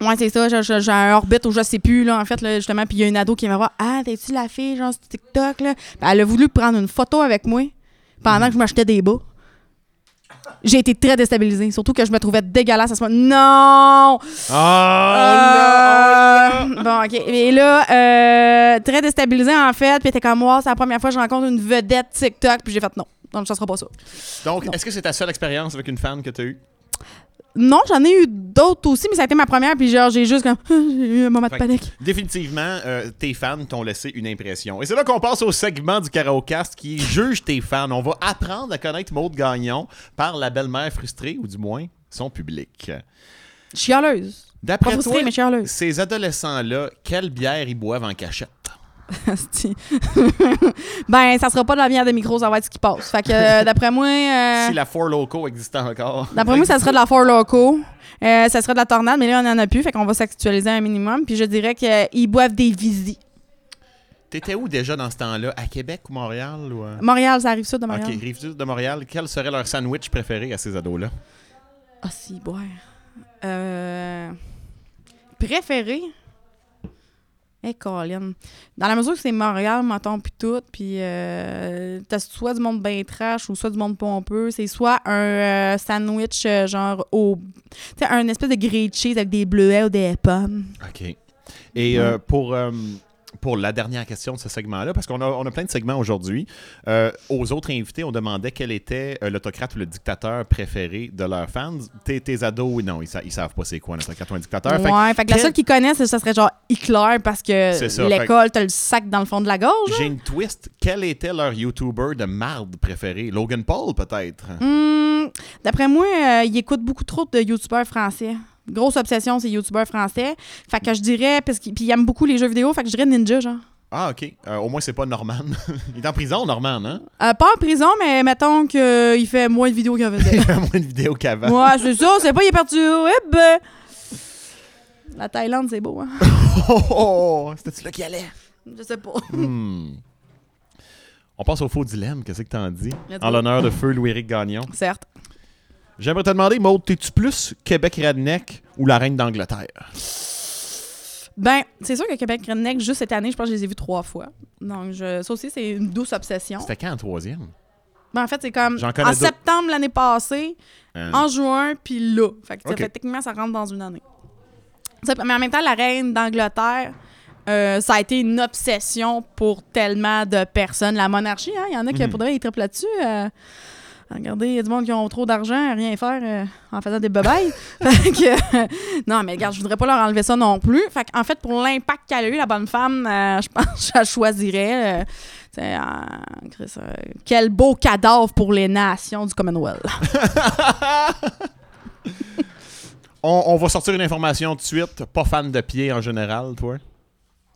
[0.00, 0.48] Ouais, c'est ça.
[0.62, 2.84] J'ai- un orbite où je sais plus, là, en fait, là, justement.
[2.86, 3.72] Puis il y a une ado qui vient me voir.
[3.80, 5.74] Ah, t'es-tu la fille, genre, sur TikTok, là?
[6.00, 7.62] Ben, elle a voulu prendre une photo avec moi
[8.22, 9.16] pendant que je m'achetais des bas.
[10.64, 11.70] J'ai été très déstabilisée.
[11.70, 13.16] Surtout que je me trouvais dégueulasse à ce moment.
[13.16, 14.18] Non!
[14.50, 16.62] Ah!
[16.62, 17.14] Euh, bon, OK.
[17.26, 20.00] Et là, euh, très déstabilisée, en fait.
[20.00, 22.58] Puis était comme moi, c'est la première fois que je rencontre une vedette TikTok.
[22.64, 23.04] Puis j'ai fait non.
[23.32, 23.86] Donc, ça sera pas ça.
[24.44, 24.72] Donc, Non.
[24.72, 26.58] est-ce que c'est ta seule expérience avec une fan que tu as eue?
[27.56, 29.74] Non, j'en ai eu d'autres aussi, mais ça a été ma première.
[29.76, 30.56] Puis genre, j'ai juste comme.
[30.68, 31.92] j'ai eu un moment de panique.
[32.00, 34.80] Définitivement, euh, tes fans t'ont laissé une impression.
[34.80, 37.90] Et c'est là qu'on passe au segment du Karaokast qui juge tes fans.
[37.90, 42.30] On va apprendre à connaître Maude Gagnon par la belle-mère frustrée, ou du moins son
[42.30, 42.90] public.
[43.74, 44.46] Chialeuse.
[44.62, 48.48] D'après toi, mais ces adolescents-là, quelle bière ils boivent en cachette?
[51.08, 53.10] Ben, ça sera pas de la bière de micro, ça va être ce qui passe.
[53.10, 54.06] Fait que, euh, d'après moi.
[54.06, 56.28] euh, Si la Four Loco existait encore.
[56.34, 57.78] D'après moi, ça serait de la Four Loco.
[58.22, 59.82] Euh, ça serait de la tornade, mais là, on en a plus.
[59.82, 61.24] Fait qu'on va s'actualiser un minimum.
[61.24, 63.18] Puis je dirais qu'ils boivent des Visi.
[64.30, 65.54] T'étais où déjà dans ce temps-là?
[65.56, 66.70] À Québec ou Montréal?
[66.70, 66.84] Ou?
[67.02, 68.06] Montréal, ça arrive ça de Montréal.
[68.12, 69.04] Ok, de Montréal.
[69.08, 71.08] Quel serait leur sandwich préféré à ces ados-là?
[72.02, 72.60] Ah, si, boire.
[73.44, 74.30] Euh...
[75.38, 76.02] Préféré?
[77.64, 78.34] Eh, Colin.
[78.76, 82.80] Dans la mesure que c'est Montréal, mettons, puis tout, puis euh, t'as soit du monde
[82.80, 87.36] bien trash ou soit du monde pompeux, c'est soit un euh, sandwich euh, genre au...
[87.70, 90.66] Tu sais, un espèce de grilled cheese avec des bleuets ou des pommes.
[90.88, 91.16] OK.
[91.74, 92.56] Et euh, pour,
[93.40, 95.98] pour la dernière question de ce segment-là, parce qu'on a, on a plein de segments
[95.98, 96.46] aujourd'hui,
[96.88, 101.24] euh, aux autres invités, on demandait quel était euh, l'autocrate ou le dictateur préféré de
[101.24, 101.78] leurs fans.
[102.04, 104.34] Tes, tes ados, oui, non, ils, sa- ils savent pas c'est quoi un autocrate ou
[104.34, 104.72] un dictateur.
[104.80, 107.74] Fait ouais, fait que la seule qu'ils connaissent, ça serait genre Hitler parce que
[108.08, 109.92] l'école, t'as le sac dans le fond de la gorge.
[109.98, 110.70] J'ai une twist.
[110.80, 113.30] Quel était leur YouTuber de marde préféré?
[113.30, 114.46] Logan Paul, peut-être?
[114.60, 115.28] Hmm,
[115.62, 118.34] D'après moi, euh, il écoute beaucoup trop de youtubeurs français.
[118.70, 120.36] Grosse obsession, c'est youtubeurs français.
[120.70, 122.88] Fait que je dirais, parce qu'il puis il aime beaucoup les jeux vidéo, fait que
[122.88, 123.56] je dirais Ninja, genre.
[123.90, 124.34] Ah, OK.
[124.46, 125.40] Euh, au moins, c'est pas Norman.
[125.96, 127.00] il est en prison, Norman, hein?
[127.22, 130.36] Euh, pas en prison, mais mettons qu'il fait moins de vidéos qu'il faisait.
[130.36, 131.48] Il fait moins de vidéos qu'avant.
[131.48, 133.62] ouais, c'est ça, c'est pas, il est parti au web.
[135.16, 136.08] La Thaïlande, c'est beau, hein?
[136.68, 138.26] Oh, oh, oh, C'était-tu là qui allait?
[138.76, 139.14] Je sais pas.
[139.32, 139.92] Hmm.
[141.38, 142.24] On passe au faux dilemme.
[142.24, 142.90] Qu'est-ce que t'en dis?
[143.08, 144.62] Let's En l'honneur de feu Louis-Éric Gagnon.
[144.74, 145.04] Certes.
[145.98, 149.66] J'aimerais te demander, Maud, t'es-tu plus Québec redneck ou la reine d'Angleterre?
[151.36, 153.66] Ben, c'est sûr que Québec Redneck, juste cette année, je pense que je les ai
[153.68, 154.26] vus trois fois.
[154.60, 156.58] Donc, je, ça aussi, c'est une douce obsession.
[156.60, 157.46] C'était quand en troisième?
[158.12, 160.56] Ben, en fait, c'est comme en septembre l'année passée,
[160.96, 162.30] Euh, en juin, puis là.
[162.42, 164.02] Fait que, fait techniquement, ça rentre dans une année.
[165.04, 166.92] Ça, mais en même temps, la reine d'Angleterre,
[167.48, 170.96] euh, ça a été une obsession pour tellement de personnes.
[170.96, 172.08] La monarchie, hein, il y en a qui, Mhm.
[172.10, 172.86] pour de vrai, ils là-dessus.
[173.04, 173.28] euh,
[174.10, 176.80] regardez, il y a du monde qui ont trop d'argent à rien faire euh, en
[176.80, 177.52] faisant des bebailles.
[177.80, 178.66] fait que, euh,
[179.06, 180.82] non, mais regarde, je voudrais pas leur enlever ça non plus.
[180.90, 183.80] Fait en fait, pour l'impact qu'elle a eu, la bonne femme, euh, je pense que
[183.80, 185.06] je la choisirais.
[187.24, 189.82] quel beau cadavre pour les nations du Commonwealth.
[193.22, 195.04] on, on va sortir une information tout de suite.
[195.06, 196.76] Pas fan de pied en général, toi?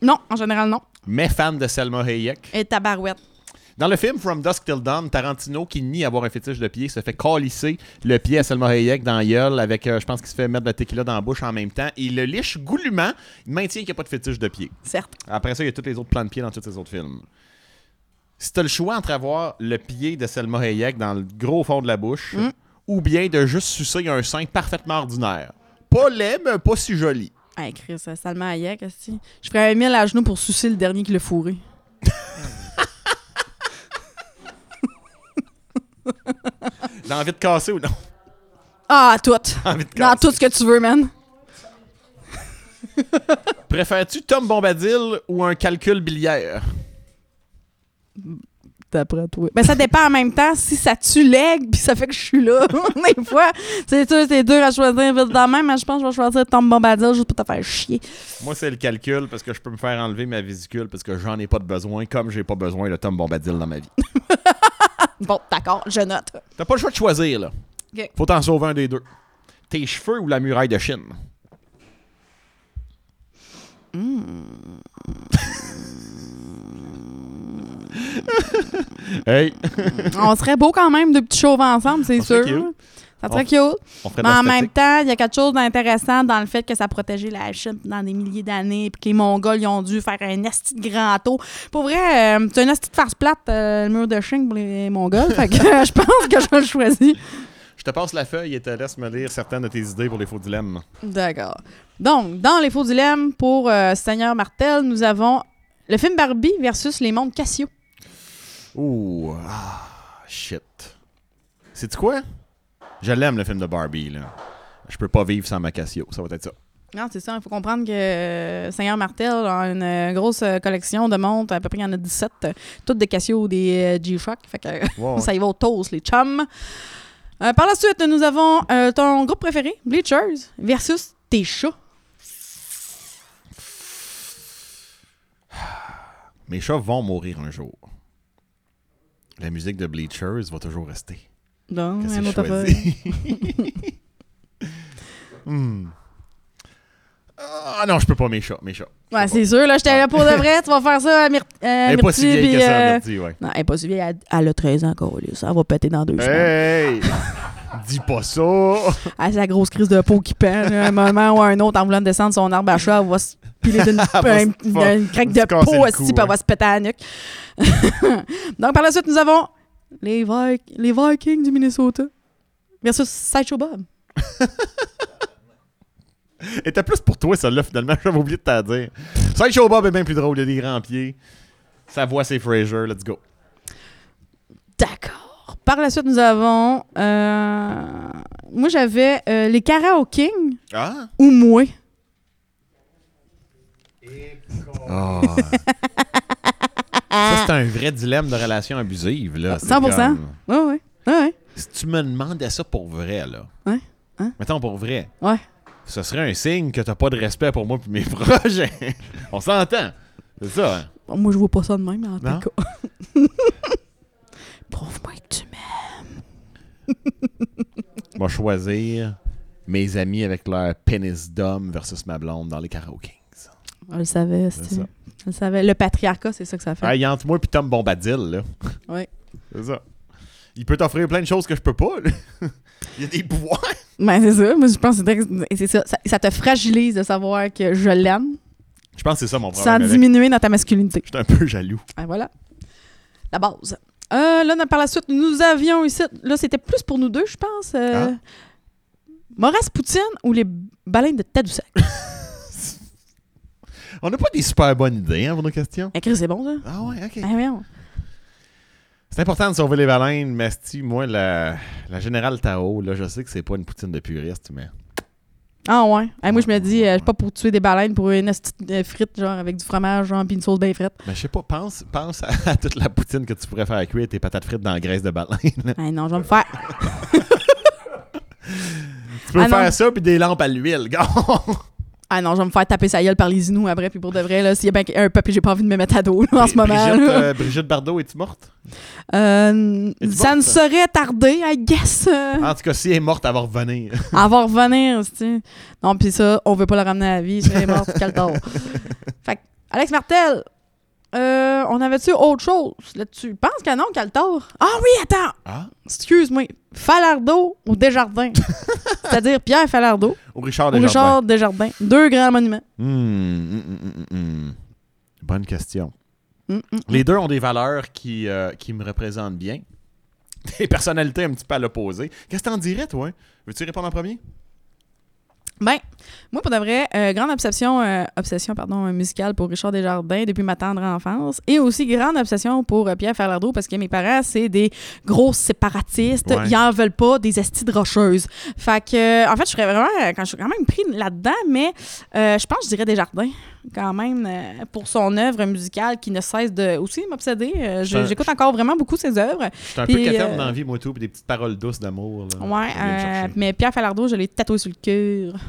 [0.01, 0.81] Non, en général, non.
[1.07, 2.49] Mais fan de Selma Hayek.
[2.53, 3.17] Et tabarouette.
[3.77, 6.89] Dans le film From Dusk Till Dawn, Tarantino, qui nie avoir un fétiche de pied,
[6.89, 10.29] se fait calisser le pied à Selma Hayek dans gueule avec, euh, je pense qu'il
[10.29, 11.89] se fait mettre de la tequila dans la bouche en même temps.
[11.97, 13.13] Il le liche goulûment.
[13.47, 14.69] Il maintient qu'il n'y a pas de fétiche de pied.
[14.83, 15.13] Certes.
[15.27, 16.91] Après ça, il y a tous les autres plans de pied dans tous les autres
[16.91, 17.21] films.
[18.37, 21.81] Si t'as le choix entre avoir le pied de Selma Hayek dans le gros fond
[21.81, 22.49] de la bouche Mm.
[22.87, 25.51] ou bien de juste sucer un sein parfaitement ordinaire.
[25.89, 27.31] Pas laid, mais pas si joli.
[27.57, 29.17] Hey, Chris, Salma Hayek, esti.
[29.41, 31.55] Je ferais un mille à genoux pour sucer le dernier qui l'a fourré.
[37.07, 37.89] Dans envie de casser ou non?
[38.89, 39.31] Ah, tout.
[39.65, 40.17] Envie de Dans casser.
[40.19, 41.07] tout ce que tu veux, man.
[43.69, 46.61] Préfères-tu Tom Bombadil ou un calcul biliaire?
[48.91, 49.49] D'après toi.
[49.55, 52.19] Ben, ça dépend en même temps si ça tue l'aigle puis ça fait que je
[52.19, 52.67] suis là.
[53.17, 53.51] Des fois,
[53.87, 56.13] c'est sûr, c'est dur à choisir vite dans même, mais je pense que je vais
[56.15, 57.99] choisir Tom Bombadil juste pour te faire chier.
[58.43, 61.17] Moi, c'est le calcul parce que je peux me faire enlever ma vésicule parce que
[61.17, 63.89] j'en ai pas de besoin, comme j'ai pas besoin de Tom Bombadil dans ma vie.
[65.21, 66.31] Bon, d'accord, je note.
[66.57, 67.51] T'as pas le choix de choisir, là.
[67.95, 68.09] Ok.
[68.17, 69.03] Faut t'en sauver un des deux.
[69.69, 71.03] Tes cheveux ou la muraille de Chine?
[79.27, 79.53] hey,
[80.17, 82.71] On serait beau quand même, deux petits chauves ensemble, c'est sûr.
[83.23, 83.77] Ça serait cute.
[84.17, 86.87] Mais en même temps, il y a quelque chose d'intéressant dans le fait que ça
[86.89, 90.17] protégeait la Chine dans des milliers d'années, puis que les Mongols ils ont dû faire
[90.19, 91.39] un esti de grand taux.
[91.71, 94.57] Pour vrai, euh, c'est un esti de farce plate, euh, le mur de Chine pour
[94.57, 95.33] les Mongols.
[95.33, 95.55] fait que
[95.85, 97.15] je pense que je vais le choisir.
[97.77, 100.17] Je te passe la feuille et te laisse me lire certaines de tes idées pour
[100.17, 100.81] les faux dilemmes.
[101.01, 101.57] D'accord.
[101.99, 105.41] Donc, dans les faux dilemmes pour euh, Seigneur Martel, nous avons
[105.87, 107.67] le film Barbie versus les mondes Cassio.
[108.75, 109.81] Ouh, ah,
[110.27, 110.61] shit.
[111.73, 112.21] C'est quoi?
[113.03, 114.33] Je l'aime, le film de Barbie, là.
[114.87, 116.51] Je peux pas vivre sans ma Casio, ça va être ça.
[116.95, 117.35] Non, c'est ça.
[117.35, 121.53] Il faut comprendre que euh, Seigneur Martel a une euh, grosse euh, collection de montres.
[121.53, 122.31] À peu près, il y en a 17.
[122.45, 122.53] euh,
[122.85, 124.39] toutes des Casio ou des G-Shock.
[124.47, 124.67] Fait que
[125.01, 125.19] Wow.
[125.19, 126.45] ça y va au toast, les chums.
[127.39, 128.61] Par la suite, nous avons
[128.93, 131.75] ton groupe préféré, Bleachers, versus tes chats.
[136.47, 137.73] Mes chats vont mourir un jour.
[139.39, 141.27] La musique de Bleachers va toujours rester.
[141.73, 142.45] Non, je affaire.
[142.45, 142.95] choisis?
[145.45, 145.87] Hmm.
[147.37, 148.87] Ah non, je peux pas mes chats, mes chats.
[149.11, 149.67] Ouais, c'est sûr.
[149.67, 150.61] Là, j'étais là pour de vrai.
[150.63, 152.99] Tu vas faire ça à Myr euh, Elle est pas si vieille que ça, euh,
[153.19, 153.35] ouais.
[153.41, 153.99] Non, elle est pas si vieille.
[153.99, 155.17] Elle, elle a 13 ans encore.
[155.21, 155.33] là.
[155.33, 156.95] Ça va péter dans deux semaines.
[156.95, 157.01] Hey!
[157.87, 158.41] Dis pas ça!
[159.17, 160.69] Ah, c'est la grosse crise de peau qui pend.
[160.69, 160.85] là.
[160.85, 163.35] Un moment ou un autre, en voulant descendre son arbre à chat, elle va se
[163.61, 166.97] piler d'une une, craque de peau aussi, elle va se péter à la nuque.
[168.59, 169.47] Donc, par la suite, nous avons
[170.01, 172.03] les, Vi- les Vikings du Minnesota
[172.81, 173.83] versus Sideshow Bob.
[176.65, 177.95] Était plus pour toi, celle-là, finalement.
[178.03, 178.89] J'avais oublié de t'en dire.
[179.35, 180.37] Sideshow Bob est bien plus drôle.
[180.39, 181.15] Il a des grands pieds.
[181.87, 182.85] Sa voix, c'est Fraser.
[182.87, 183.19] Let's go.
[184.77, 185.57] D'accord.
[185.63, 186.83] Par la suite, nous avons.
[186.97, 187.81] euh,
[188.51, 191.07] moi, j'avais euh, les Karaoke King Ah?
[191.17, 191.63] ou moi.
[197.13, 197.35] Ah.
[197.37, 199.59] ça, c'est un vrai dilemme de relation abusive, là.
[199.59, 200.15] C'est 100%.
[200.15, 200.81] comme- Ouais, ouais.
[201.07, 201.35] Ouais.
[201.55, 203.45] Si tu me demandais ça pour vrai, là.
[203.65, 203.79] Ouais.
[204.19, 204.33] Hein?
[204.39, 205.09] Mettons pour vrai.
[205.21, 205.39] Ouais.
[205.85, 208.71] Ce serait un signe que t'as pas de respect pour moi et mes projets.
[209.31, 209.91] On s'entend.
[210.41, 210.85] C'est ça, hein?
[211.07, 212.39] Bon, moi, je vois pas ça de même, en Non?
[212.39, 212.63] tout cas.
[214.69, 216.95] Prouve-moi que tu m'aimes.
[218.19, 219.15] Vais choisir
[219.67, 223.13] mes amis avec leur pénis d'homme versus ma blonde dans les karaokes.
[223.89, 224.81] On le savait, c'était.
[225.31, 225.49] Ça.
[225.49, 226.85] Le patriarcat, c'est ça que ça fait.
[226.85, 228.41] Hey, entre moi et Tom Bombadil, là.
[228.89, 229.07] Ouais.
[229.55, 229.81] C'est ça.
[230.55, 232.11] Il peut t'offrir plein de choses que je peux pas, là.
[232.97, 233.63] Il y a des pouvoirs.
[233.97, 234.55] Ben, c'est ça.
[234.55, 235.83] Moi, je pense que c'est ça.
[235.85, 235.97] ça.
[236.05, 238.35] ça te fragilise de savoir que je l'aime
[238.97, 239.81] Je pense que c'est ça mon sans problème.
[239.83, 239.91] avec.
[239.91, 241.01] diminuer dans ta masculinité.
[241.03, 241.81] Je suis un peu jaloux.
[241.95, 242.29] Ah, voilà.
[243.31, 243.77] La base.
[244.11, 246.03] Euh, là, par la suite, nous avions ici.
[246.21, 247.71] Là, c'était plus pour nous deux, je pense.
[247.73, 248.17] euh, Ah.
[249.35, 250.45] Maurice Poutine ou les
[250.85, 251.65] baleines de Tadoussac?
[254.05, 255.89] On n'a pas des super bonnes idées hein, pour nos questions?
[255.93, 256.55] Eh, Chris, c'est bon, ça?
[256.65, 257.19] Ah ouais, ok.
[257.23, 257.59] Ah.
[259.09, 261.55] C'est important de sauver les baleines, mais si moi, la,
[261.89, 264.67] la générale Tao, là, je sais que c'est pas une poutine de puriste, mais.
[265.69, 266.09] Ah ouais.
[266.21, 268.27] Eh, moi, je me dis, euh, je suis pas pour tuer des baleines pour une
[268.27, 270.91] esti de frites, genre avec du fromage, genre, puis une sauce bien frite.
[271.07, 273.87] Mais je sais pas, pense, pense à, à toute la poutine que tu pourrais faire
[273.87, 275.37] cuire tes patates frites dans la graisse de baleine.
[275.77, 276.43] Ah non, je vais me faire.
[279.27, 279.49] tu peux Ah non.
[279.49, 281.07] faire ça puis des lampes à l'huile, gars.
[282.15, 284.11] Ah non, je vais me faire taper sa gueule par les Inuits après, puis pour
[284.11, 285.97] de vrai, là, s'il y a bien un peuple, j'ai pas envie de me mettre
[285.97, 286.75] à dos, là, en ce moment.
[286.75, 288.51] Brigitte, euh, Brigitte Bardot, es-tu morte?
[289.15, 290.41] Euh, ça ne morte?
[290.47, 292.07] saurait tarder, I guess.
[292.07, 293.93] En tout cas, si elle est morte, elle va revenir.
[294.13, 295.41] Elle va revenir, tu.
[295.81, 298.31] Non, puis ça, on veut pas la ramener à la vie, c'est mort, Caltor.
[299.23, 300.43] fait que, Alex Martel,
[301.13, 303.29] euh, on avait-tu autre chose là-dessus?
[303.29, 304.47] Je pense que non, Caltor.
[304.59, 305.33] Ah oui, attends!
[305.45, 305.67] Ah?
[305.85, 306.47] Excuse-moi.
[306.73, 308.31] Falardeau ou Desjardins?
[309.03, 310.87] C'est-à-dire Pierre Falardeau Ou Richard ou Desjardins?
[310.87, 311.69] Richard Desjardins.
[311.79, 312.63] Deux grands monuments.
[312.77, 314.51] Hmm, hmm, hmm.
[315.21, 315.91] Bonne question.
[316.89, 319.59] Les deux ont des valeurs qui, euh, qui me représentent bien.
[320.59, 322.11] Des personnalités un petit peu à l'opposé.
[322.27, 323.11] Qu'est-ce que t'en dirais, toi?
[323.47, 324.19] Veux-tu répondre en premier?
[325.61, 325.77] Ben,
[326.31, 330.23] moi, pour de vrai, euh, grande obsession, euh, obsession pardon, euh, musicale pour Richard Desjardins
[330.25, 331.39] depuis ma tendre enfance.
[331.47, 334.71] Et aussi grande obsession pour euh, Pierre Falardeau parce que mes parents, c'est des
[335.05, 336.29] gros séparatistes.
[336.29, 336.47] Ouais.
[336.47, 338.27] Ils en veulent pas des estis de rocheuses.
[338.57, 341.71] Fait que, en fait, je serais vraiment, quand je suis quand même pris là-dedans, mais
[342.13, 343.29] je pense que je dirais Desjardins
[343.73, 347.53] quand même euh, pour son œuvre musicale qui ne cesse de aussi m'obséder.
[347.57, 349.49] Euh, J'écoute encore vraiment beaucoup ses œuvres.
[349.53, 351.25] Je suis un peu Puis, quétaine euh, dans la vie, moi, tout, puis des petites
[351.25, 352.27] paroles douces d'amour.
[352.41, 355.39] Ouais, mais Pierre Falardeau, je l'ai tatoué sur le cœur.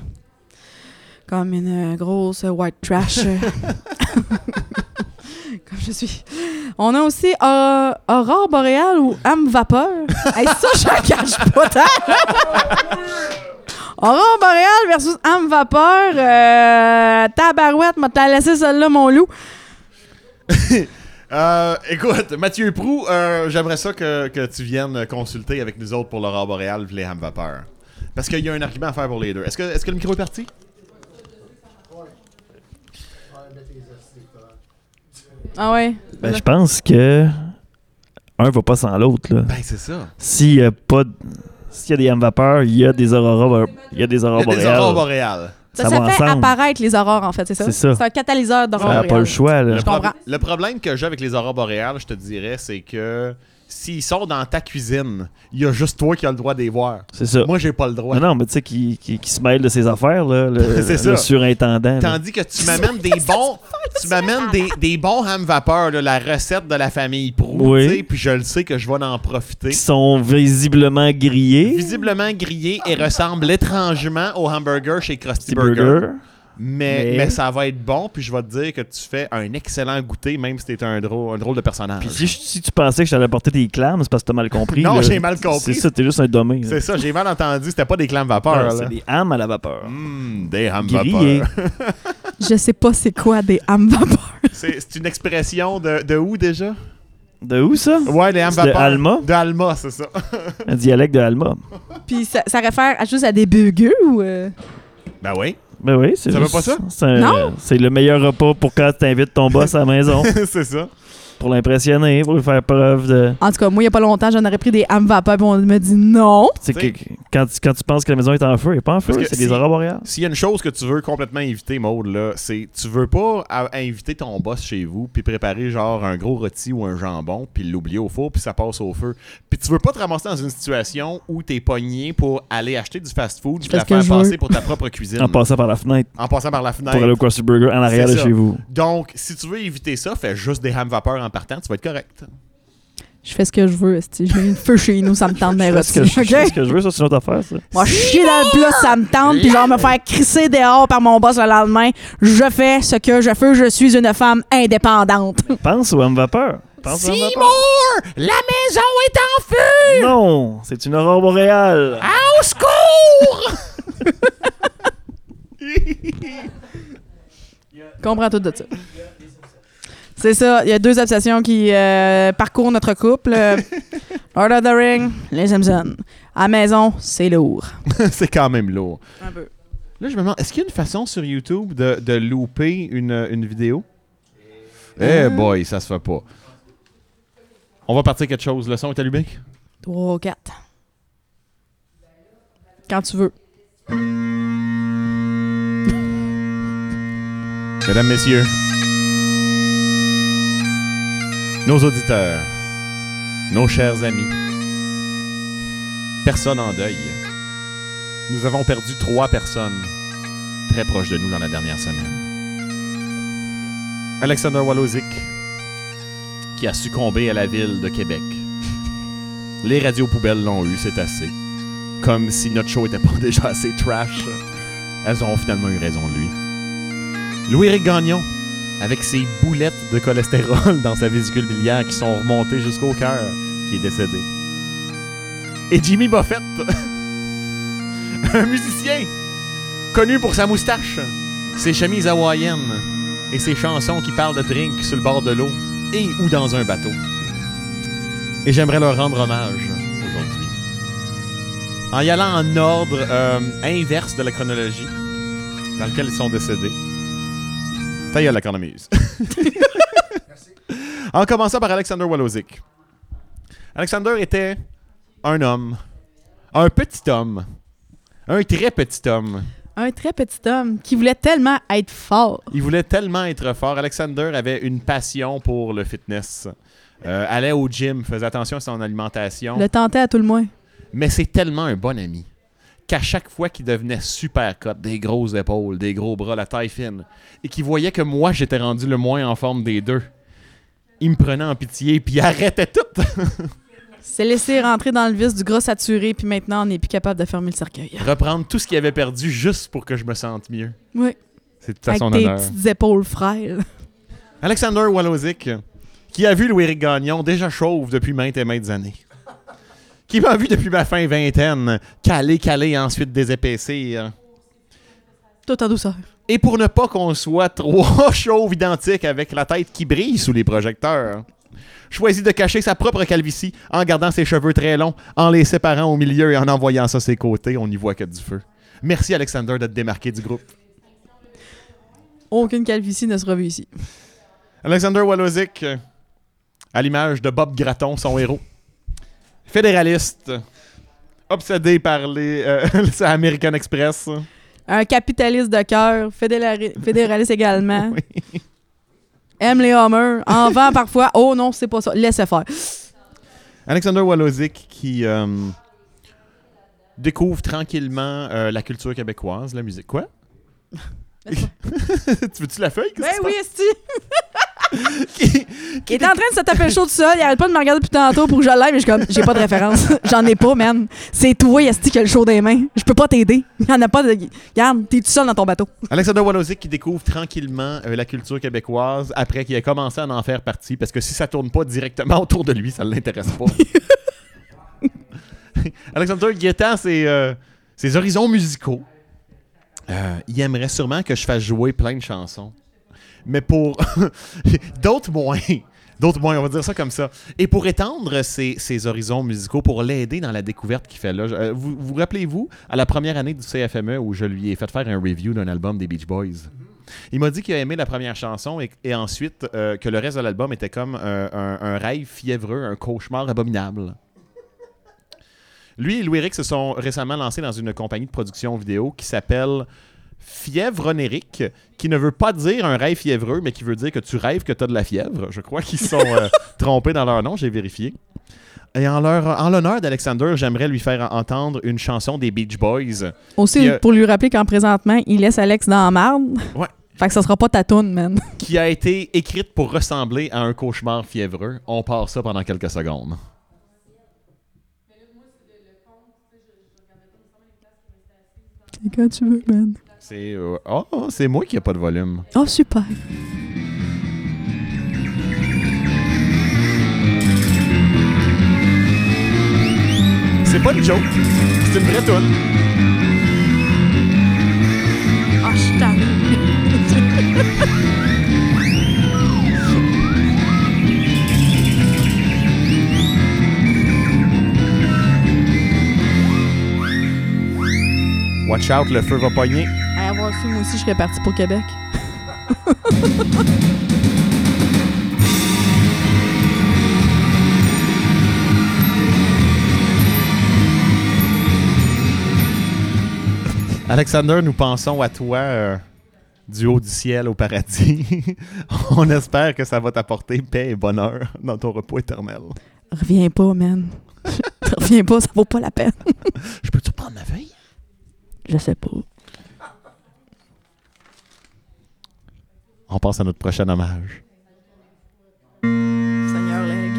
[1.26, 3.20] Comme une grosse white trash.
[5.68, 6.24] Comme je suis.
[6.78, 9.88] On a aussi euh, Aurore boréale ou âme vapeur.
[10.36, 11.80] hey, ça, je cache pas tant.
[14.04, 16.12] Aurore boréale versus âme vapeur.
[16.14, 19.26] Euh, tabarouette, m'a t'as laissé celle-là, mon loup.
[21.32, 26.08] Euh, écoute, Mathieu Prou, euh, j'aimerais ça que, que tu viennes consulter avec nous autres
[26.08, 27.64] pour l'aurore boréale et les ham vapeur.
[28.14, 29.42] Parce qu'il y a un argument à faire pour les deux.
[29.42, 30.46] Est-ce que, est-ce que le micro est parti?
[35.56, 35.94] Ah ouais.
[36.20, 37.26] Ben, je pense que
[38.38, 39.34] un va pas sans l'autre.
[39.34, 39.42] là.
[39.42, 40.08] Ben, c'est ça.
[40.18, 41.12] S'il y a pas de-
[41.74, 44.16] S'il y a des ham vapeurs, il y a des auroras, il y a des
[44.16, 44.94] Il y aurores a des aurores boréales.
[44.94, 45.50] boréales.
[45.74, 46.44] Ça, Ça ça va fait ensemble.
[46.44, 47.64] apparaître les aurores, en fait, c'est ça?
[47.64, 47.94] C'est ça.
[47.96, 49.52] C'est un catalyseur d'aurore Ça n'a pas le choix.
[49.54, 49.62] Là.
[49.64, 49.98] Le, Je comprends.
[50.00, 53.34] prob- le problème que j'ai avec les aurores boréales, je te dirais, c'est que
[53.68, 56.60] s'ils sont dans ta cuisine, il y a juste toi qui as le droit de
[56.60, 57.00] les voir.
[57.12, 57.44] C'est ça.
[57.46, 58.14] Moi, j'ai pas le droit.
[58.18, 60.60] Non, non, mais tu sais, qui, qui, qui se mêle de ses affaires, là, le,
[60.82, 61.16] C'est le ça.
[61.16, 61.94] surintendant.
[61.94, 62.00] là.
[62.00, 63.58] Tandis que tu m'amènes des bons,
[64.00, 67.88] tu m'amènes des, des bons ham vapeur, là, la recette de la famille Prou, Oui.
[67.88, 69.70] tu sais, puis je le sais que je vais en profiter.
[69.70, 71.74] Qui sont visiblement grillés.
[71.76, 75.74] Visiblement grillés et ressemblent étrangement au hamburger chez Krusty Burger.
[75.82, 76.06] burger.
[76.56, 79.26] Mais, Mais- mais ça va être bon, puis je vais te dire que tu fais
[79.32, 82.00] un excellent goûter, même si t'es un drôle, un drôle de personnage.
[82.06, 84.32] Puis si, si tu pensais que je t'allais apporter des clams, c'est parce que t'as
[84.34, 84.82] mal compris.
[84.82, 85.74] Non, j'ai mal compris.
[85.74, 86.60] C'est ça, t'es juste un dommé.
[86.60, 86.68] là.
[86.68, 88.72] C'est ça, j'ai mal entendu, c'était pas des clams vapeur.
[88.72, 89.88] Ouais, c'est des hams à la vapeur.
[89.88, 91.40] Mm, des ham Grillés.
[91.40, 91.70] vapeur.
[92.40, 94.32] Je sais pas c'est quoi des âmes vapeur.
[94.52, 96.74] C'est c'est une expression de, de où déjà?
[97.42, 97.98] De où ça?
[98.00, 98.80] Ouais, les ham C'est de vapeur.
[98.82, 99.18] Alma?
[99.26, 100.04] De Alma, c'est ça.
[100.68, 101.54] Un dialecte de Alma.
[102.06, 104.20] Puis ça, ça réfère à juste à des burgers ou.
[104.22, 104.50] euh?
[105.22, 106.76] Ben oui, Ben oui, c'est Ça juste- pas ça?
[106.88, 107.52] C'est un- Non.
[107.58, 110.22] C'est le meilleur repas pour quand tu invites ton boss à la maison.
[110.46, 110.88] c'est ça.
[111.38, 113.32] Pour l'impressionner, pour lui faire preuve de.
[113.40, 115.36] En tout cas, moi, il y a pas longtemps, j'en aurais pris des âmes vapeur,
[115.36, 116.48] puis on me dit non.
[116.64, 116.98] Tu sais, que-
[117.32, 119.00] quand, tu- quand tu penses que la maison est en feu, elle n'est pas en
[119.00, 120.00] feu, Parce que c'est si- des aurores boréales.
[120.04, 123.06] S'il y a une chose que tu veux complètement éviter, Maude, là, c'est tu veux
[123.06, 126.96] pas à- inviter ton boss chez vous puis préparer genre un gros rôti ou un
[126.96, 129.14] jambon puis l'oublier au four puis ça passe au feu.
[129.50, 133.00] Puis tu veux pas te ramasser dans une situation où t'es pogné pour aller acheter
[133.00, 134.18] du fast-food puis fais la ce que faire je veux.
[134.18, 135.20] passer pour ta propre cuisine.
[135.22, 136.92] En passant par la fenêtre en passant par la fenêtre.
[136.96, 138.24] pour aller au Krusty Burger en arrière C'est de ça.
[138.24, 138.56] chez vous.
[138.70, 141.74] Donc, si tu veux éviter ça, fais juste des ham vapeur en partant, tu vas
[141.74, 142.24] être correct.
[143.22, 144.26] Je fais ce que je veux, esti.
[144.26, 146.12] je mets une feu chez nous, ça me tente bien Je fais ce que je,
[146.12, 146.26] je OK?
[146.26, 147.56] fais ce que je veux, ça, c'est une autre affaire, ça.
[147.72, 151.00] Moi, chier dans le plat, ça me tente, puis genre me faire crisser dehors par
[151.00, 151.88] mon boss le lendemain.
[152.20, 155.38] Je fais ce que je veux, je suis une femme indépendante.
[155.62, 156.58] Pense au ham vapeur.
[156.96, 157.50] Seymour!
[158.16, 160.02] La maison est en feu!
[160.02, 161.98] Non, c'est une aurore boréale.
[162.38, 163.52] Au secours!
[168.04, 168.64] comprends tout de ça.
[170.24, 173.34] C'est ça, il y a deux obsessions qui euh, parcourent notre couple.
[173.36, 173.58] Euh,
[174.34, 175.96] Lord of the Ring, les Simpsons.
[176.34, 177.66] À la maison, c'est lourd.
[178.10, 179.00] c'est quand même lourd.
[179.22, 179.48] Un peu.
[180.00, 182.88] Là, je me demande, est-ce qu'il y a une façon sur YouTube de, de louper
[182.90, 183.84] une, une vidéo?
[184.98, 186.22] Eh boy, ça se fait pas.
[187.86, 188.66] On va partir quelque chose.
[188.66, 189.26] Le son est allumé?
[189.82, 190.36] 3, 4.
[192.88, 193.32] Quand tu veux.
[197.86, 198.44] Mesdames, Messieurs,
[201.66, 202.42] nos auditeurs,
[203.52, 204.28] nos chers amis,
[206.24, 206.96] personne en deuil.
[208.30, 209.82] Nous avons perdu trois personnes
[210.70, 212.68] très proches de nous dans la dernière semaine.
[214.20, 215.04] Alexander Walozik,
[216.56, 218.22] qui a succombé à la ville de Québec.
[219.64, 221.30] Les radios poubelles l'ont eu, c'est assez.
[222.02, 224.24] Comme si notre show était pas déjà assez trash.
[225.06, 226.28] Elles auront finalement eu raison de lui.
[227.50, 228.22] Louis-Éric Gagnon,
[228.84, 233.24] avec ses boulettes de cholestérol dans sa vésicule biliaire qui sont remontées jusqu'au cœur,
[233.68, 234.18] qui est décédé.
[235.70, 236.42] Et Jimmy Buffett,
[238.34, 239.06] un musicien
[239.94, 241.00] connu pour sa moustache,
[241.56, 242.74] ses chemises hawaïennes
[243.32, 245.50] et ses chansons qui parlent de drink sur le bord de l'eau
[245.94, 246.92] et ou dans un bateau.
[248.44, 250.48] Et j'aimerais leur rendre hommage aujourd'hui.
[251.90, 254.86] En y allant en ordre euh, inverse de la chronologie
[255.78, 256.72] dans lequel ils sont décédés.
[258.14, 258.88] Ta gueule, la cornemuse.
[261.12, 262.62] en commençant par Alexander Walozik.
[263.74, 264.56] Alexander était
[265.24, 265.76] un homme.
[266.52, 267.44] Un petit homme.
[268.28, 269.42] Un très petit homme.
[269.74, 272.40] Un très petit homme qui voulait tellement être fort.
[272.52, 273.78] Il voulait tellement être fort.
[273.78, 276.46] Alexander avait une passion pour le fitness.
[277.04, 279.58] Euh, allait au gym, faisait attention à son alimentation.
[279.58, 280.46] Le tentait à tout le moins.
[280.92, 282.24] Mais c'est tellement un bon ami
[282.86, 286.68] qu'à chaque fois qu'il devenait super cut, des grosses épaules, des gros bras, la taille
[286.68, 287.04] fine,
[287.42, 290.02] et qu'il voyait que moi j'étais rendu le moins en forme des deux,
[291.00, 293.02] il me prenait en pitié puis il arrêtait tout.
[294.00, 297.18] s'est laissé rentrer dans le vice du gras saturé, puis maintenant on n'est plus capable
[297.18, 297.90] de fermer le cercueil.
[298.06, 300.72] Reprendre tout ce qu'il avait perdu juste pour que je me sente mieux.
[300.94, 301.16] Oui.
[301.60, 302.36] C'est tout à Avec son tes honneur.
[302.36, 303.60] petites épaules frêles.
[304.42, 305.48] Alexander Walozik,
[306.12, 308.94] qui a vu Louis-Éric Gagnon déjà chauve depuis maintes et maintes années.
[310.14, 314.12] Qui m'a vu depuis ma fin vingtaine, caler, caler, ensuite désépaissir.
[315.44, 315.96] Tout en douceur.
[316.28, 320.32] Et pour ne pas qu'on soit trois chauves identiques avec la tête qui brille sous
[320.32, 321.24] les projecteurs,
[321.90, 325.92] choisit de cacher sa propre calvitie en gardant ses cheveux très longs, en les séparant
[325.92, 327.56] au milieu et en envoyant ça ses côtés.
[327.56, 328.40] On n'y voit que du feu.
[328.84, 330.42] Merci Alexander de te démarquer du groupe.
[332.30, 333.66] Aucune calvitie ne sera vue ici.
[334.62, 335.66] Alexander Walozik,
[336.72, 338.38] à l'image de Bob Gratton, son héros.
[339.54, 340.32] Fédéraliste,
[341.30, 342.66] obsédé par les euh,
[343.02, 344.08] American Express.
[344.66, 347.92] Un capitaliste de cœur, fédérali- fédéraliste également.
[348.34, 348.40] Oui.
[349.38, 351.10] Aime les Hummers, en vend parfois.
[351.14, 351.94] Oh non, c'est pas ça.
[351.94, 352.42] Laissez faire.
[353.64, 355.26] Alexander Walozik qui euh,
[356.98, 359.86] découvre tranquillement euh, la culture québécoise, la musique.
[359.86, 360.08] Quoi?
[361.30, 361.36] tu
[362.40, 362.92] veux-tu la feuille?
[362.98, 363.34] Ben oui,
[365.14, 365.46] Qui-
[365.90, 367.16] Il est en train de se taper le chaud tout seul.
[367.16, 368.90] Il arrête pas de me regarder depuis tantôt pour que je l'aille, mais je suis
[368.92, 369.86] comme, j'ai pas de référence.
[370.04, 370.86] J'en ai pas, man.
[371.12, 372.62] C'est toi, Esti, qui a le chaud des mains.
[372.76, 373.44] Je peux pas t'aider.
[373.60, 374.10] Il y en a pas de.
[374.54, 375.68] Regarde, t'es tout seul dans ton bateau.
[375.90, 380.22] Alexander Walozik qui découvre tranquillement euh, la culture québécoise après qu'il ait commencé à en
[380.22, 383.30] faire partie, parce que si ça tourne pas directement autour de lui, ça ne l'intéresse
[383.38, 383.44] pas.
[385.94, 387.32] Alexander qui étend ses, euh,
[387.76, 388.82] ses horizons musicaux,
[389.90, 392.52] euh, il aimerait sûrement que je fasse jouer plein de chansons.
[393.26, 393.76] Mais pour
[394.82, 395.38] d'autres moins.
[396.00, 397.10] D'autres moins, on va dire ça comme ça.
[397.38, 401.52] Et pour étendre ses, horizons musicaux, pour l'aider dans la découverte qu'il fait là, euh,
[401.54, 404.88] vous vous rappelez-vous, à la première année du CFME où je lui ai fait faire
[404.88, 406.50] un review d'un album des Beach Boys,
[407.12, 410.16] il m'a dit qu'il a aimé la première chanson et, ensuite euh, que le reste
[410.16, 413.94] de l'album était comme un, rêve fiévreux, un cauchemar abominable.
[415.76, 419.66] Lui et Louis-Éric se sont récemment lancés dans une compagnie de production vidéo qui s'appelle
[420.26, 421.42] Fièvre onérique,
[421.76, 424.42] qui ne veut pas dire un rêve fiévreux, mais qui veut dire que tu rêves
[424.42, 425.28] que tu as de la fièvre.
[425.30, 427.94] Je crois qu'ils sont euh, trompés dans leur nom, j'ai vérifié.
[428.74, 433.12] Et en, leur, en l'honneur d'Alexander, j'aimerais lui faire entendre une chanson des Beach Boys.
[433.36, 436.38] Aussi, a- pour lui rappeler qu'en présentement, il laisse Alex dans la marde.
[436.56, 436.66] Ouais.
[436.96, 438.18] Fait que ça sera pas ta toune, man.
[438.38, 441.58] qui a été écrite pour ressembler à un cauchemar fiévreux.
[441.66, 443.16] On part ça pendant quelques secondes.
[448.72, 449.74] C'est quand tu veux, man.
[450.06, 452.24] C'est euh, oh, c'est moi qui a pas de volume.
[452.34, 452.82] Oh, super.
[460.44, 460.98] C'est pas une joke,
[461.72, 462.30] c'est une vraie toune.
[465.42, 465.78] Ah, je suis.
[478.46, 479.66] Watch out, le feu va pogner.
[480.14, 481.64] À avoir su, moi aussi, je serais partie pour Québec.
[493.88, 495.76] Alexander, nous pensons à toi euh,
[496.48, 498.06] du haut du ciel au paradis.
[498.96, 502.42] On espère que ça va t'apporter paix et bonheur dans ton repos éternel.
[502.92, 503.88] Reviens pas, man.
[504.78, 505.90] Reviens pas, ça vaut pas la peine.
[506.62, 507.50] Je peux-tu prendre ma feuille?
[508.48, 508.90] Je sais pas.
[512.88, 514.22] On passe à notre prochain hommage.
[515.62, 516.92] Seigneur Leg.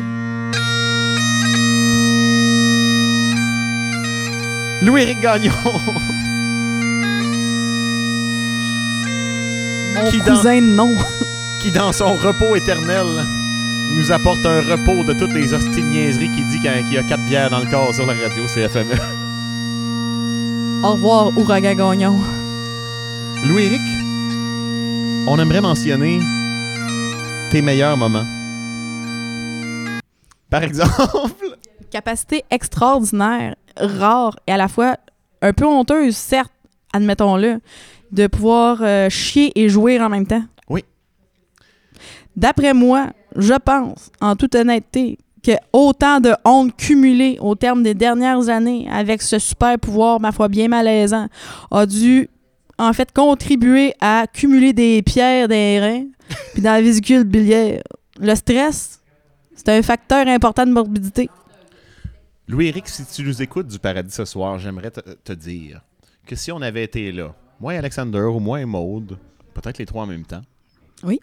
[4.81, 5.51] Louis-Éric Gagnon!
[9.95, 10.95] Mon Qui dans- cousin, non.
[11.61, 13.05] qui, dans son repos éternel,
[13.97, 17.03] nous apporte un repos de toutes les hosties de niaiseries qui dit qu'il y a
[17.03, 18.95] quatre bières dans le corps sur la radio CFME.
[20.83, 22.19] Au revoir, Ouragan Gagnon.
[23.47, 23.81] Louis-Éric,
[25.28, 26.19] on aimerait mentionner
[27.51, 28.26] tes meilleurs moments.
[30.49, 31.57] Par exemple,
[31.91, 34.97] Capacité extraordinaire, rare et à la fois
[35.41, 36.51] un peu honteuse, certes,
[36.93, 37.59] admettons-le,
[38.11, 40.43] de pouvoir euh, chier et jouer en même temps.
[40.69, 40.84] Oui.
[42.36, 47.93] D'après moi, je pense, en toute honnêteté, que autant de honte cumulée au terme des
[47.93, 51.28] dernières années avec ce super pouvoir, ma foi, bien malaisant,
[51.71, 52.30] a dû
[52.78, 56.05] en fait contribuer à cumuler des pierres des reins
[56.53, 57.82] puis dans la vésicule biliaire.
[58.19, 59.01] Le stress,
[59.55, 61.30] c'est un facteur important de morbidité.
[62.47, 65.82] Louis-Éric, si tu nous écoutes du paradis ce soir, j'aimerais te, te dire
[66.26, 69.17] que si on avait été là, moi et Alexander, ou moi et Maude,
[69.53, 70.41] peut-être les trois en même temps.
[71.03, 71.19] Oui.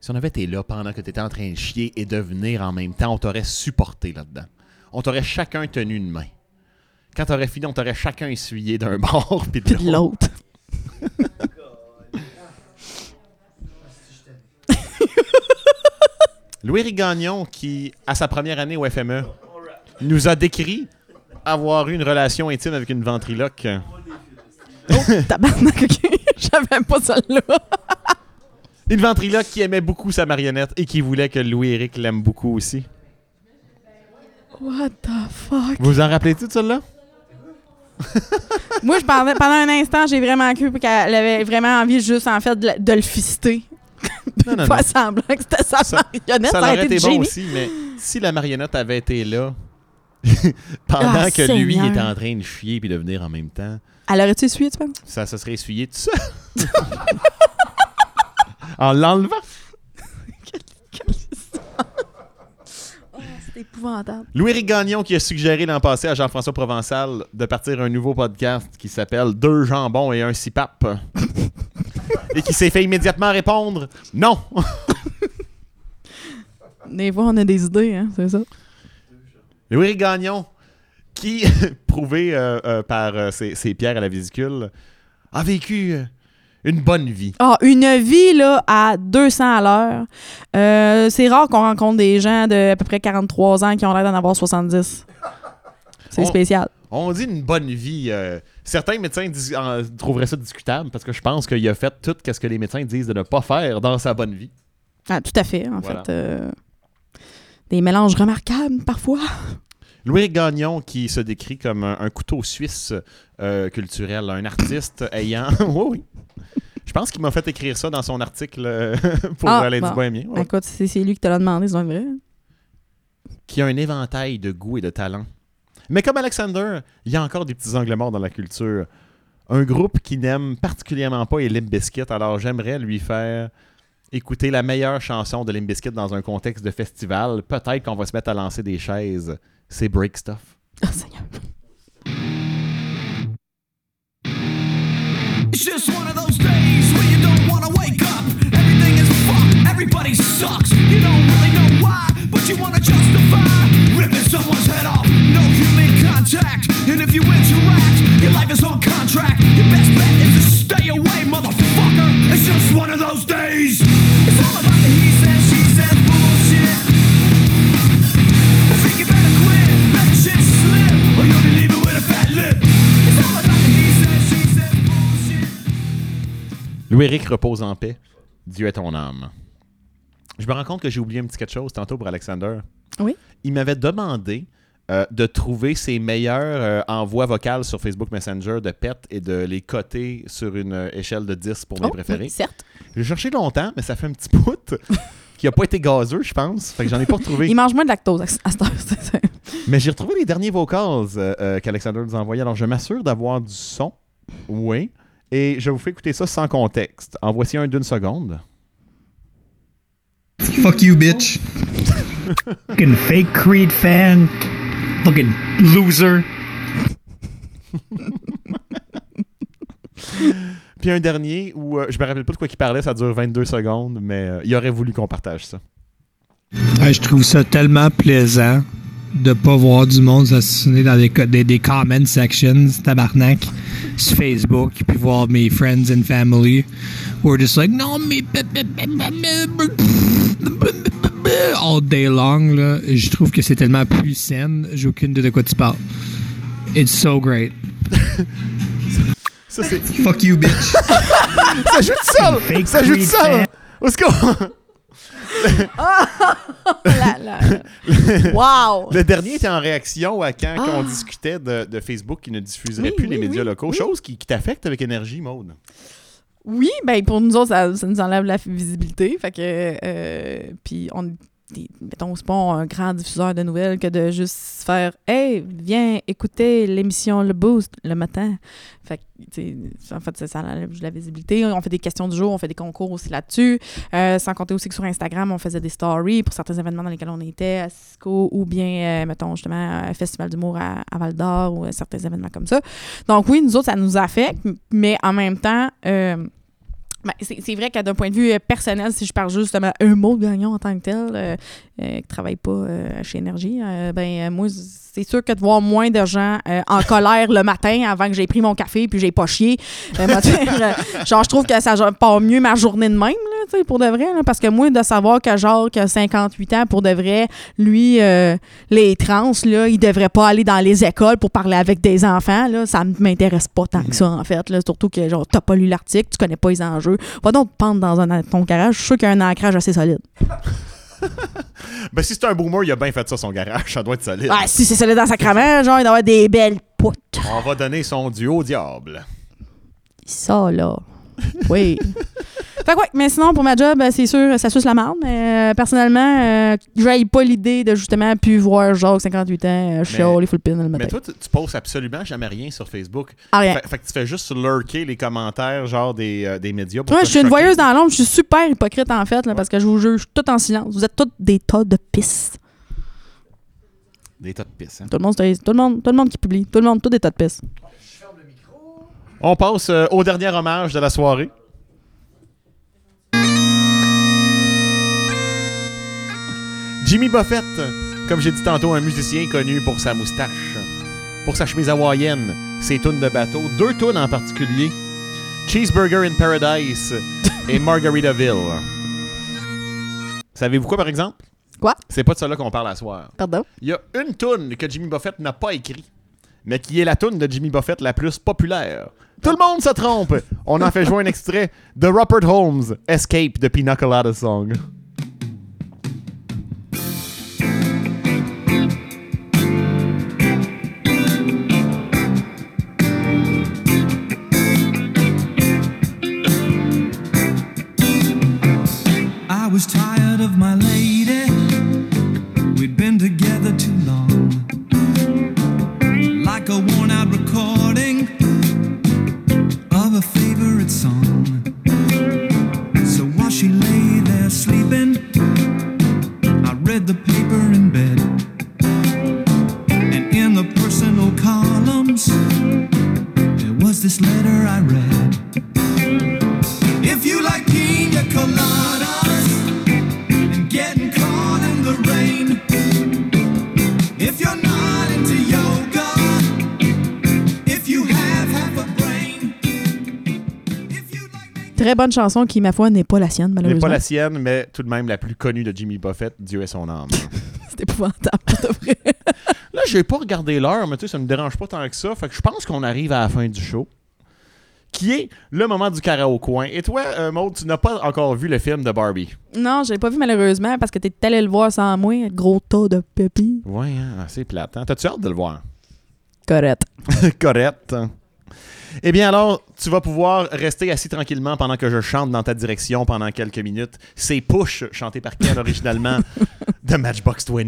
[0.00, 2.16] Si on avait été là pendant que tu étais en train de chier et de
[2.16, 4.46] venir en même temps, on t'aurait supporté là-dedans.
[4.92, 6.26] On t'aurait chacun tenu une main.
[7.16, 10.28] Quand t'aurais fini, on t'aurait chacun essuyé d'un bord puis de l'autre.
[16.62, 19.24] Louis Gagnon, qui, à sa première année au FME,
[20.02, 20.88] nous a décrit
[21.44, 23.66] avoir eu une relation intime avec une ventriloque.
[25.28, 26.10] Tabarnak, ok.
[26.36, 27.40] J'avais pas celle-là.
[28.88, 32.84] Une ventriloque qui aimait beaucoup sa marionnette et qui voulait que Louis-Éric l'aime beaucoup aussi.
[34.60, 35.76] What the fuck?
[35.78, 36.80] Vous vous en rappelez-tu de celle-là?
[38.82, 42.40] Moi, je parlais, pendant un instant, j'ai vraiment cru qu'elle avait vraiment envie juste, en
[42.40, 43.62] fait, de, le- de le fister.
[44.46, 44.66] Non, non.
[44.68, 46.50] Pas semblant que c'était sa Ça- marionnette.
[46.52, 47.18] Ça aurait été été bon génie.
[47.20, 49.54] aussi, mais si la marionnette avait été là
[50.86, 53.78] pendant Ah, que lui était en train de chier puis de venir en même temps,
[54.08, 54.96] Elle aurait-tu essuyé, tu penses?
[55.04, 56.10] ça se serait essuyé tout ça.
[58.78, 59.36] en l'enlevant.
[63.12, 63.18] Oh,
[63.54, 64.26] c'est épouvantable.
[64.34, 68.68] Louis Gagnon qui a suggéré l'an passé à Jean-François Provençal de partir un nouveau podcast
[68.78, 70.84] qui s'appelle Deux jambons et un cipap.
[72.34, 74.38] et qui s'est fait immédiatement répondre non.
[76.90, 78.40] Des fois, on a des idées, hein, c'est ça.
[79.70, 80.44] Louis Gagnon
[81.14, 81.44] qui,
[81.86, 84.70] prouvé euh, euh, par euh, ses, ses pierres à la vésicule,
[85.32, 85.96] a vécu
[86.64, 87.32] une bonne vie.
[87.38, 90.04] Ah, une vie, là, à 200 à l'heure.
[90.56, 93.94] Euh, c'est rare qu'on rencontre des gens de à peu près 43 ans qui ont
[93.94, 95.06] l'air d'en avoir 70.
[96.10, 96.68] C'est spécial.
[96.90, 98.08] On dit une bonne vie.
[98.10, 101.92] euh, certains médecins dis- en- trouveraient ça discutable parce que je pense qu'il a fait
[102.02, 104.50] tout ce que les médecins disent de ne pas faire dans sa bonne vie.
[105.08, 106.02] Ah, tout à fait, en Voilà.
[106.04, 106.10] fait.
[106.12, 106.50] euh,
[107.70, 109.20] des mélanges remarquables, parfois.
[110.04, 112.92] Louis Gagnon qui se décrit comme un, un couteau suisse
[113.40, 115.48] euh, culturel, un artiste ayant...
[115.60, 116.04] oui, oui.
[116.86, 118.96] Je pense qu'il m'a fait écrire ça dans son article euh,
[119.38, 119.94] pour Ah, Lundi bon.
[119.94, 120.24] Bohémien.
[120.28, 120.42] ouais.
[120.42, 122.04] Écoute, c'est lui qui te l'a demandé, c'est vrai.
[123.46, 125.26] Qui a un éventail de goût et de talent.
[125.88, 128.86] Mais comme Alexander, il y a encore des petits angles morts dans la culture.
[129.48, 133.50] Un groupe qui n'aime particulièrement pas est Limp Bizkit, alors j'aimerais lui faire
[134.12, 137.42] écouter la meilleure chanson de Limp Bizkit dans un contexte de festival.
[137.42, 139.38] Peut-être qu'on va se mettre à lancer des chaises.
[139.68, 140.40] C'est Break Stuff.
[140.82, 141.20] Oh, Seigneur.
[145.52, 148.24] Just one of those days where you don't wanna wake up.
[148.54, 150.70] Everything is fucked, everybody sucks.
[150.72, 153.44] You don't really know why, but you wanna justify
[153.94, 155.04] ripping someone's head off.
[155.04, 159.40] No human contact, and if you interact, your life is on contract.
[159.58, 161.09] Your best bet is to stay away.
[162.32, 163.80] It's just one of those days.
[163.82, 166.80] It's all about the he says, she says bullshit.
[168.70, 172.04] I think you better quit, let the shit slip, or you'll be leaving with a
[172.10, 172.56] fat lip.
[172.62, 175.48] It's all about the he says, she says bullshit.
[176.90, 177.96] Louis-Éric repose en paix.
[178.46, 179.30] Dieu est ton âme.
[180.38, 182.60] Je me rends compte que j'ai oublié un petit quelque chose tantôt pour Alexander.
[182.98, 183.16] Oui.
[183.44, 184.46] Il m'avait demandé
[184.90, 189.44] euh, de trouver ses meilleurs euh, envois vocales sur Facebook Messenger de pet et de
[189.44, 192.24] les coter sur une euh, échelle de 10 pour mes Oh, préférés.
[192.24, 192.64] oui, certes.
[192.96, 194.74] J'ai cherché longtemps, mais ça fait un petit bout
[195.38, 196.72] qui a pas été gazeux, je pense.
[196.72, 197.48] Fait que j'en ai pas retrouvé.
[197.48, 198.70] Il mange moins de lactose à à cette heure.
[198.76, 199.18] c'est ça.
[199.68, 202.42] Mais j'ai retrouvé les derniers vocals euh, euh, qu'Alexander nous a envoyés.
[202.42, 203.92] Alors, je m'assure d'avoir du son.
[204.48, 204.90] Oui.
[205.30, 207.16] Et je vous fais écouter ça sans contexte.
[207.22, 208.40] En voici un d'une seconde.
[210.40, 211.38] Fuck you, bitch.
[212.68, 214.28] Fucking fake Creed fan.
[215.04, 215.32] Fucking
[215.74, 216.22] loser.
[220.80, 223.12] Puis un dernier où euh, je me rappelle pas de quoi il parlait, ça dure
[223.12, 225.60] 22 secondes, mais euh, il aurait voulu qu'on partage ça.
[226.80, 228.62] Ouais, je trouve ça tellement plaisant
[229.14, 233.46] de pas voir du monde s'assassiner dans des, des comment sections, tabarnak,
[233.96, 236.64] sur Facebook, puis voir mes friends and family
[237.22, 238.22] who are just like, non, mais.
[241.60, 242.78] All day long, là.
[242.86, 244.68] Je trouve que c'est tellement plus saine.
[244.72, 245.76] J'ai aucune idée de quoi tu parles.
[246.74, 247.52] It's so great.
[249.48, 249.80] Ça, c'est.
[250.02, 250.50] Fuck you, bitch.
[250.52, 252.36] Ça joue de ça!
[252.40, 252.94] Fake Ça joue.
[252.94, 254.10] Où est-ce qu'on.
[256.84, 258.90] La- la- Wow!
[258.92, 260.74] Le dernier était en réaction à quand Ah.
[260.76, 263.76] on discutait de, de Facebook qui ne diffuserait Oui, plus les médias oui, locaux, oui.
[263.76, 265.54] chose qui, qui t'affecte avec énergie, Maude.
[266.50, 269.16] Oui, ben pour nous autres, ça, nous enlève la visibilité.
[269.20, 271.02] Fait que, euh, puis on,
[271.52, 275.98] des- mettons, c'est pas un grand diffuseur de nouvelles que de juste faire, hey, viens
[276.06, 278.36] écouter l'émission Le Boost le matin.
[278.84, 281.44] Fait que, en fait, ça, ça enlève la visibilité.
[281.46, 283.58] On fait des questions du jour, on fait des concours aussi là-dessus.
[283.92, 286.90] Euh, sans compter aussi que sur Instagram, on faisait des stories pour certains événements dans
[286.90, 290.98] lesquels on était, à Cisco ou bien, euh, mettons, justement, un festival d'humour à, à
[290.98, 292.60] Val d'Or ou euh, certains événements comme ça.
[293.08, 294.38] Donc oui, nous autres, ça nous affecte,
[294.72, 296.26] mais en même temps, euh,
[297.04, 299.94] ben, c'est vrai qu'à d'un point de vue euh, personnel, si je parle justement un
[299.94, 301.36] mot de gagnon en tant que tel, euh,
[301.80, 304.48] euh, qui travaille pas euh, chez Énergie, euh, ben euh, moi,
[304.92, 308.14] c'est sûr que de voir moins de gens euh, en colère le matin avant que
[308.14, 309.56] j'ai pris mon café puis j'ai pas chié,
[309.98, 310.06] euh,
[311.06, 314.06] genre, je trouve que ça part mieux ma journée de même, là, pour de vrai,
[314.14, 317.28] là, parce que moi, de savoir que genre, que 58 ans, pour de vrai,
[317.58, 318.36] lui, euh,
[318.70, 322.48] les trans, là, ils devraient pas aller dans les écoles pour parler avec des enfants,
[322.48, 325.54] là, ça m'intéresse pas tant que ça, en fait, là, surtout que, genre, t'as pas
[325.54, 328.74] lu l'article, tu connais pas les enjeux, va donc te pendre dans un, ton garage,
[328.74, 330.00] je suis sûr qu'il y a un ancrage assez solide.
[331.92, 333.72] Ben, si c'est un boomer, il a bien fait ça, son garage.
[333.72, 334.28] Ça doit être solide.
[334.30, 337.20] Ah, si c'est solide dans sacrament, genre, il doit avoir des belles poutres.
[337.32, 339.04] On va donner son duo au diable.
[340.04, 340.76] Ça, là.
[341.48, 341.78] Oui.
[342.66, 344.96] fait que ouais, mais sinon, pour ma job, euh, c'est sûr, ça suce la marde.
[345.02, 349.48] Mais euh, personnellement, euh, j'aille pas l'idée de justement plus voir Jacques, 58 ans,
[349.80, 350.78] euh, chialer full pin le matin.
[350.78, 353.12] Mais toi, tu, tu postes absolument jamais rien sur Facebook.
[353.32, 353.54] Ah, rien.
[353.54, 356.82] Fait, fait que tu fais juste lurker les commentaires, genre des, euh, des médias.
[356.82, 357.90] Pour Moi, je suis une voyeuse dans l'ombre.
[357.90, 360.74] Je suis super hypocrite, en fait, là, parce que je vous juge tout en silence.
[360.74, 362.32] Vous êtes tous des tas de pisse.
[364.20, 364.80] Des tas de pisse.
[364.82, 364.86] hein.
[364.90, 366.44] Tout le monde, tout le monde, tout le monde qui publie.
[366.44, 367.40] Tout le monde, tous des tas de pisse.
[369.22, 371.30] On passe euh, au dernier hommage de la soirée.
[376.86, 377.44] Jimmy Buffett,
[378.08, 380.56] comme j'ai dit tantôt, un musicien connu pour sa moustache,
[381.24, 384.70] pour sa chemise hawaïenne, ses tunes de bateau, deux tunes en particulier,
[385.46, 386.94] Cheeseburger in Paradise
[387.48, 388.34] et Margaritaville.
[390.34, 391.24] Savez-vous quoi, par exemple?
[391.60, 391.74] Quoi?
[391.90, 393.10] C'est pas de cela qu'on parle à soir.
[393.18, 393.44] Pardon?
[393.60, 395.84] Il y a une tune que Jimmy Buffett n'a pas écrit,
[396.44, 398.88] mais qui est la tune de Jimmy Buffett la plus populaire.
[399.22, 400.14] Tout le monde se trompe.
[400.46, 404.52] On en fait jouer un extrait de Rupert Holmes, Escape de Pina Colada Song.
[430.70, 431.26] Favorite song.
[432.84, 434.96] So while she lay there sleeping,
[436.46, 437.98] I read the paper in bed.
[439.70, 442.06] And in the personal columns,
[443.42, 444.89] there was this letter I read.
[461.70, 463.60] Très bonne chanson qui, ma foi, n'est pas la sienne, n'est malheureusement.
[463.60, 466.48] pas la sienne, mais tout de même la plus connue de Jimmy Buffett, Dieu est
[466.48, 466.88] son âme.
[467.48, 468.76] C'est épouvantable, de vrai.
[469.54, 471.94] Là, j'ai pas regardé l'heure, mais tu sais, ça me dérange pas tant que ça.
[471.94, 473.68] Fait que je pense qu'on arrive à la fin du show.
[474.72, 476.46] Qui est le moment du karaoke coin.
[476.50, 479.14] Et toi, euh, Maud, tu n'as pas encore vu le film de Barbie?
[479.36, 482.40] Non, je l'ai pas vu malheureusement parce que t'es allé le voir sans moi, gros
[482.40, 483.42] tas de pépi.
[483.44, 484.56] Ouais, hein, c'est plate.
[484.56, 484.64] Hein?
[484.66, 485.40] T'as-tu hâte de le voir?
[486.26, 486.62] Correct.
[487.20, 487.76] Correct.
[488.82, 492.34] Eh bien alors, tu vas pouvoir rester assis tranquillement pendant que je chante dans ta
[492.34, 493.74] direction pendant quelques minutes.
[493.94, 495.98] C'est Push, chanté par Ken originalement
[496.62, 497.44] de Matchbox 20.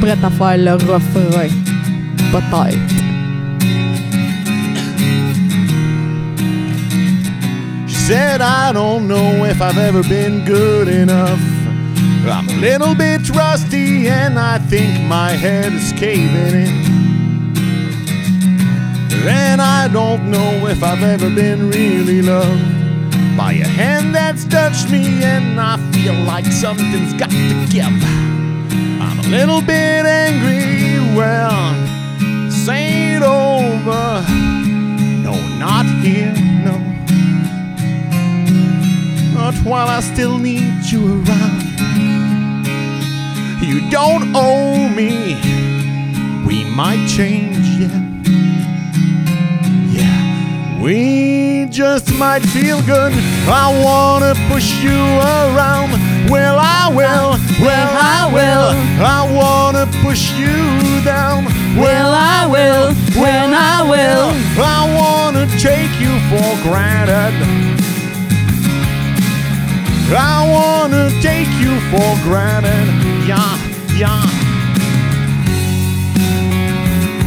[0.00, 1.48] Prête à faire le refrain.
[2.30, 2.78] Peut-être.
[7.88, 11.57] She said, I don't know if I've ever been good enough.
[12.30, 16.88] I'm a little bit rusty and I think my head is caving in.
[19.26, 22.78] And I don't know if I've ever been really loved
[23.36, 27.86] by a hand that's touched me and I feel like something's got to give.
[27.86, 31.74] I'm a little bit angry, well,
[32.50, 34.24] say it over.
[35.22, 36.78] No, not here, no.
[39.34, 41.67] Not while I still need you around.
[43.68, 45.36] You don't owe me.
[46.46, 48.00] We might change, yeah.
[49.92, 50.82] Yeah.
[50.82, 53.12] We just might feel good.
[53.46, 54.98] I wanna push you
[55.36, 55.90] around.
[56.30, 57.36] Well, I will.
[57.60, 58.68] Well, I will.
[59.04, 61.44] I wanna push you down.
[61.76, 62.94] Well, I will.
[63.20, 64.32] When I will.
[64.64, 67.34] I wanna take you for granted.
[70.10, 73.07] I wanna take you for granted.
[73.28, 73.58] Yeah,
[73.94, 74.24] yeah.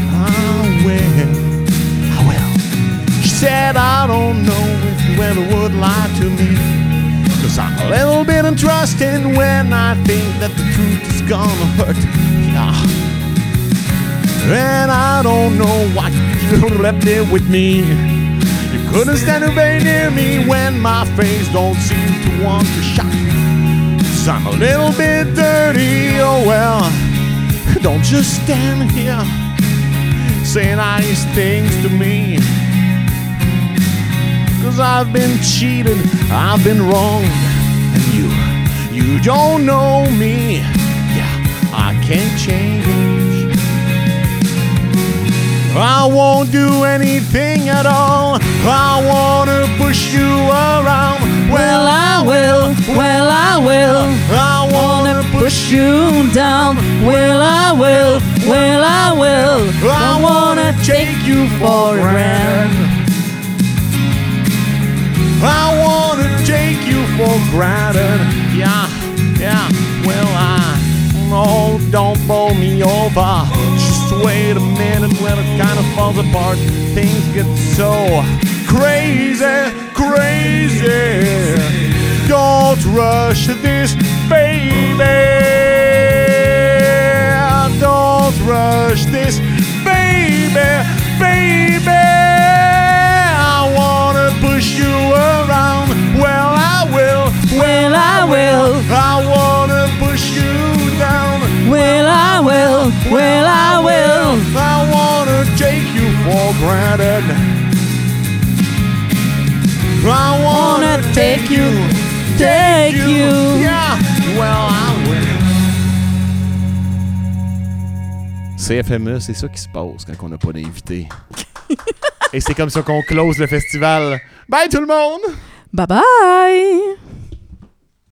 [0.09, 1.29] I ah, will.
[2.17, 3.21] I will.
[3.21, 6.57] She said, I don't know if you ever would lie to me.
[7.43, 11.95] Cause I'm a little bit untrusting when I think that the truth is gonna hurt.
[12.49, 12.73] Yeah.
[14.49, 17.81] And I don't know why you left it with me.
[18.73, 22.90] You couldn't stand very near me when my face don't seem to want to.
[24.21, 26.81] Cause I'm a little bit dirty, oh well.
[27.81, 29.19] Don't just stand here
[30.45, 32.37] saying nice things to me.
[34.61, 35.97] Cause I've been cheated,
[36.29, 37.25] I've been wronged,
[37.95, 38.29] and you,
[38.93, 40.57] you don't know me.
[41.17, 42.85] Yeah, I can't change.
[45.75, 48.37] I won't do anything at all.
[48.39, 51.30] I wanna push you around.
[51.51, 52.63] Well, I will.
[52.97, 54.03] Well, I will.
[54.31, 56.77] I wanna push you down.
[57.05, 58.21] Well, I will.
[58.49, 59.61] Well, I will.
[59.89, 62.89] I wanna take you for granted.
[65.43, 68.19] I wanna take you for granted.
[68.55, 68.87] Yeah,
[69.39, 69.67] yeah.
[70.05, 70.61] Well, I
[71.31, 73.31] no, don't bowl me over.
[73.79, 76.57] Just wait a minute when it kind of falls apart.
[76.93, 78.21] Things get so
[78.67, 79.71] crazy,
[80.11, 81.55] crazy.
[82.27, 83.95] Don't rush this,
[84.27, 85.17] baby.
[87.79, 89.39] Don't rush this,
[89.87, 90.69] baby,
[91.19, 92.03] baby.
[93.55, 94.95] I wanna push you
[95.27, 95.89] around.
[96.19, 97.25] Well, I will.
[97.59, 98.71] Well, I will.
[98.91, 100.53] I wanna push you
[100.99, 101.39] down.
[101.69, 102.91] Well, I will.
[103.13, 104.29] Well, I will.
[104.57, 107.50] I wanna take you for granted.
[111.13, 111.63] Take you,
[112.37, 113.59] Take you.
[113.59, 113.97] Yeah,
[114.37, 115.41] well, I will.
[118.57, 121.07] CFME, c'est ça qui se passe quand on n'a pas d'invité.
[122.33, 124.21] Et c'est comme ça qu'on close le festival.
[124.47, 125.21] Bye tout le monde!
[125.73, 127.10] Bye bye.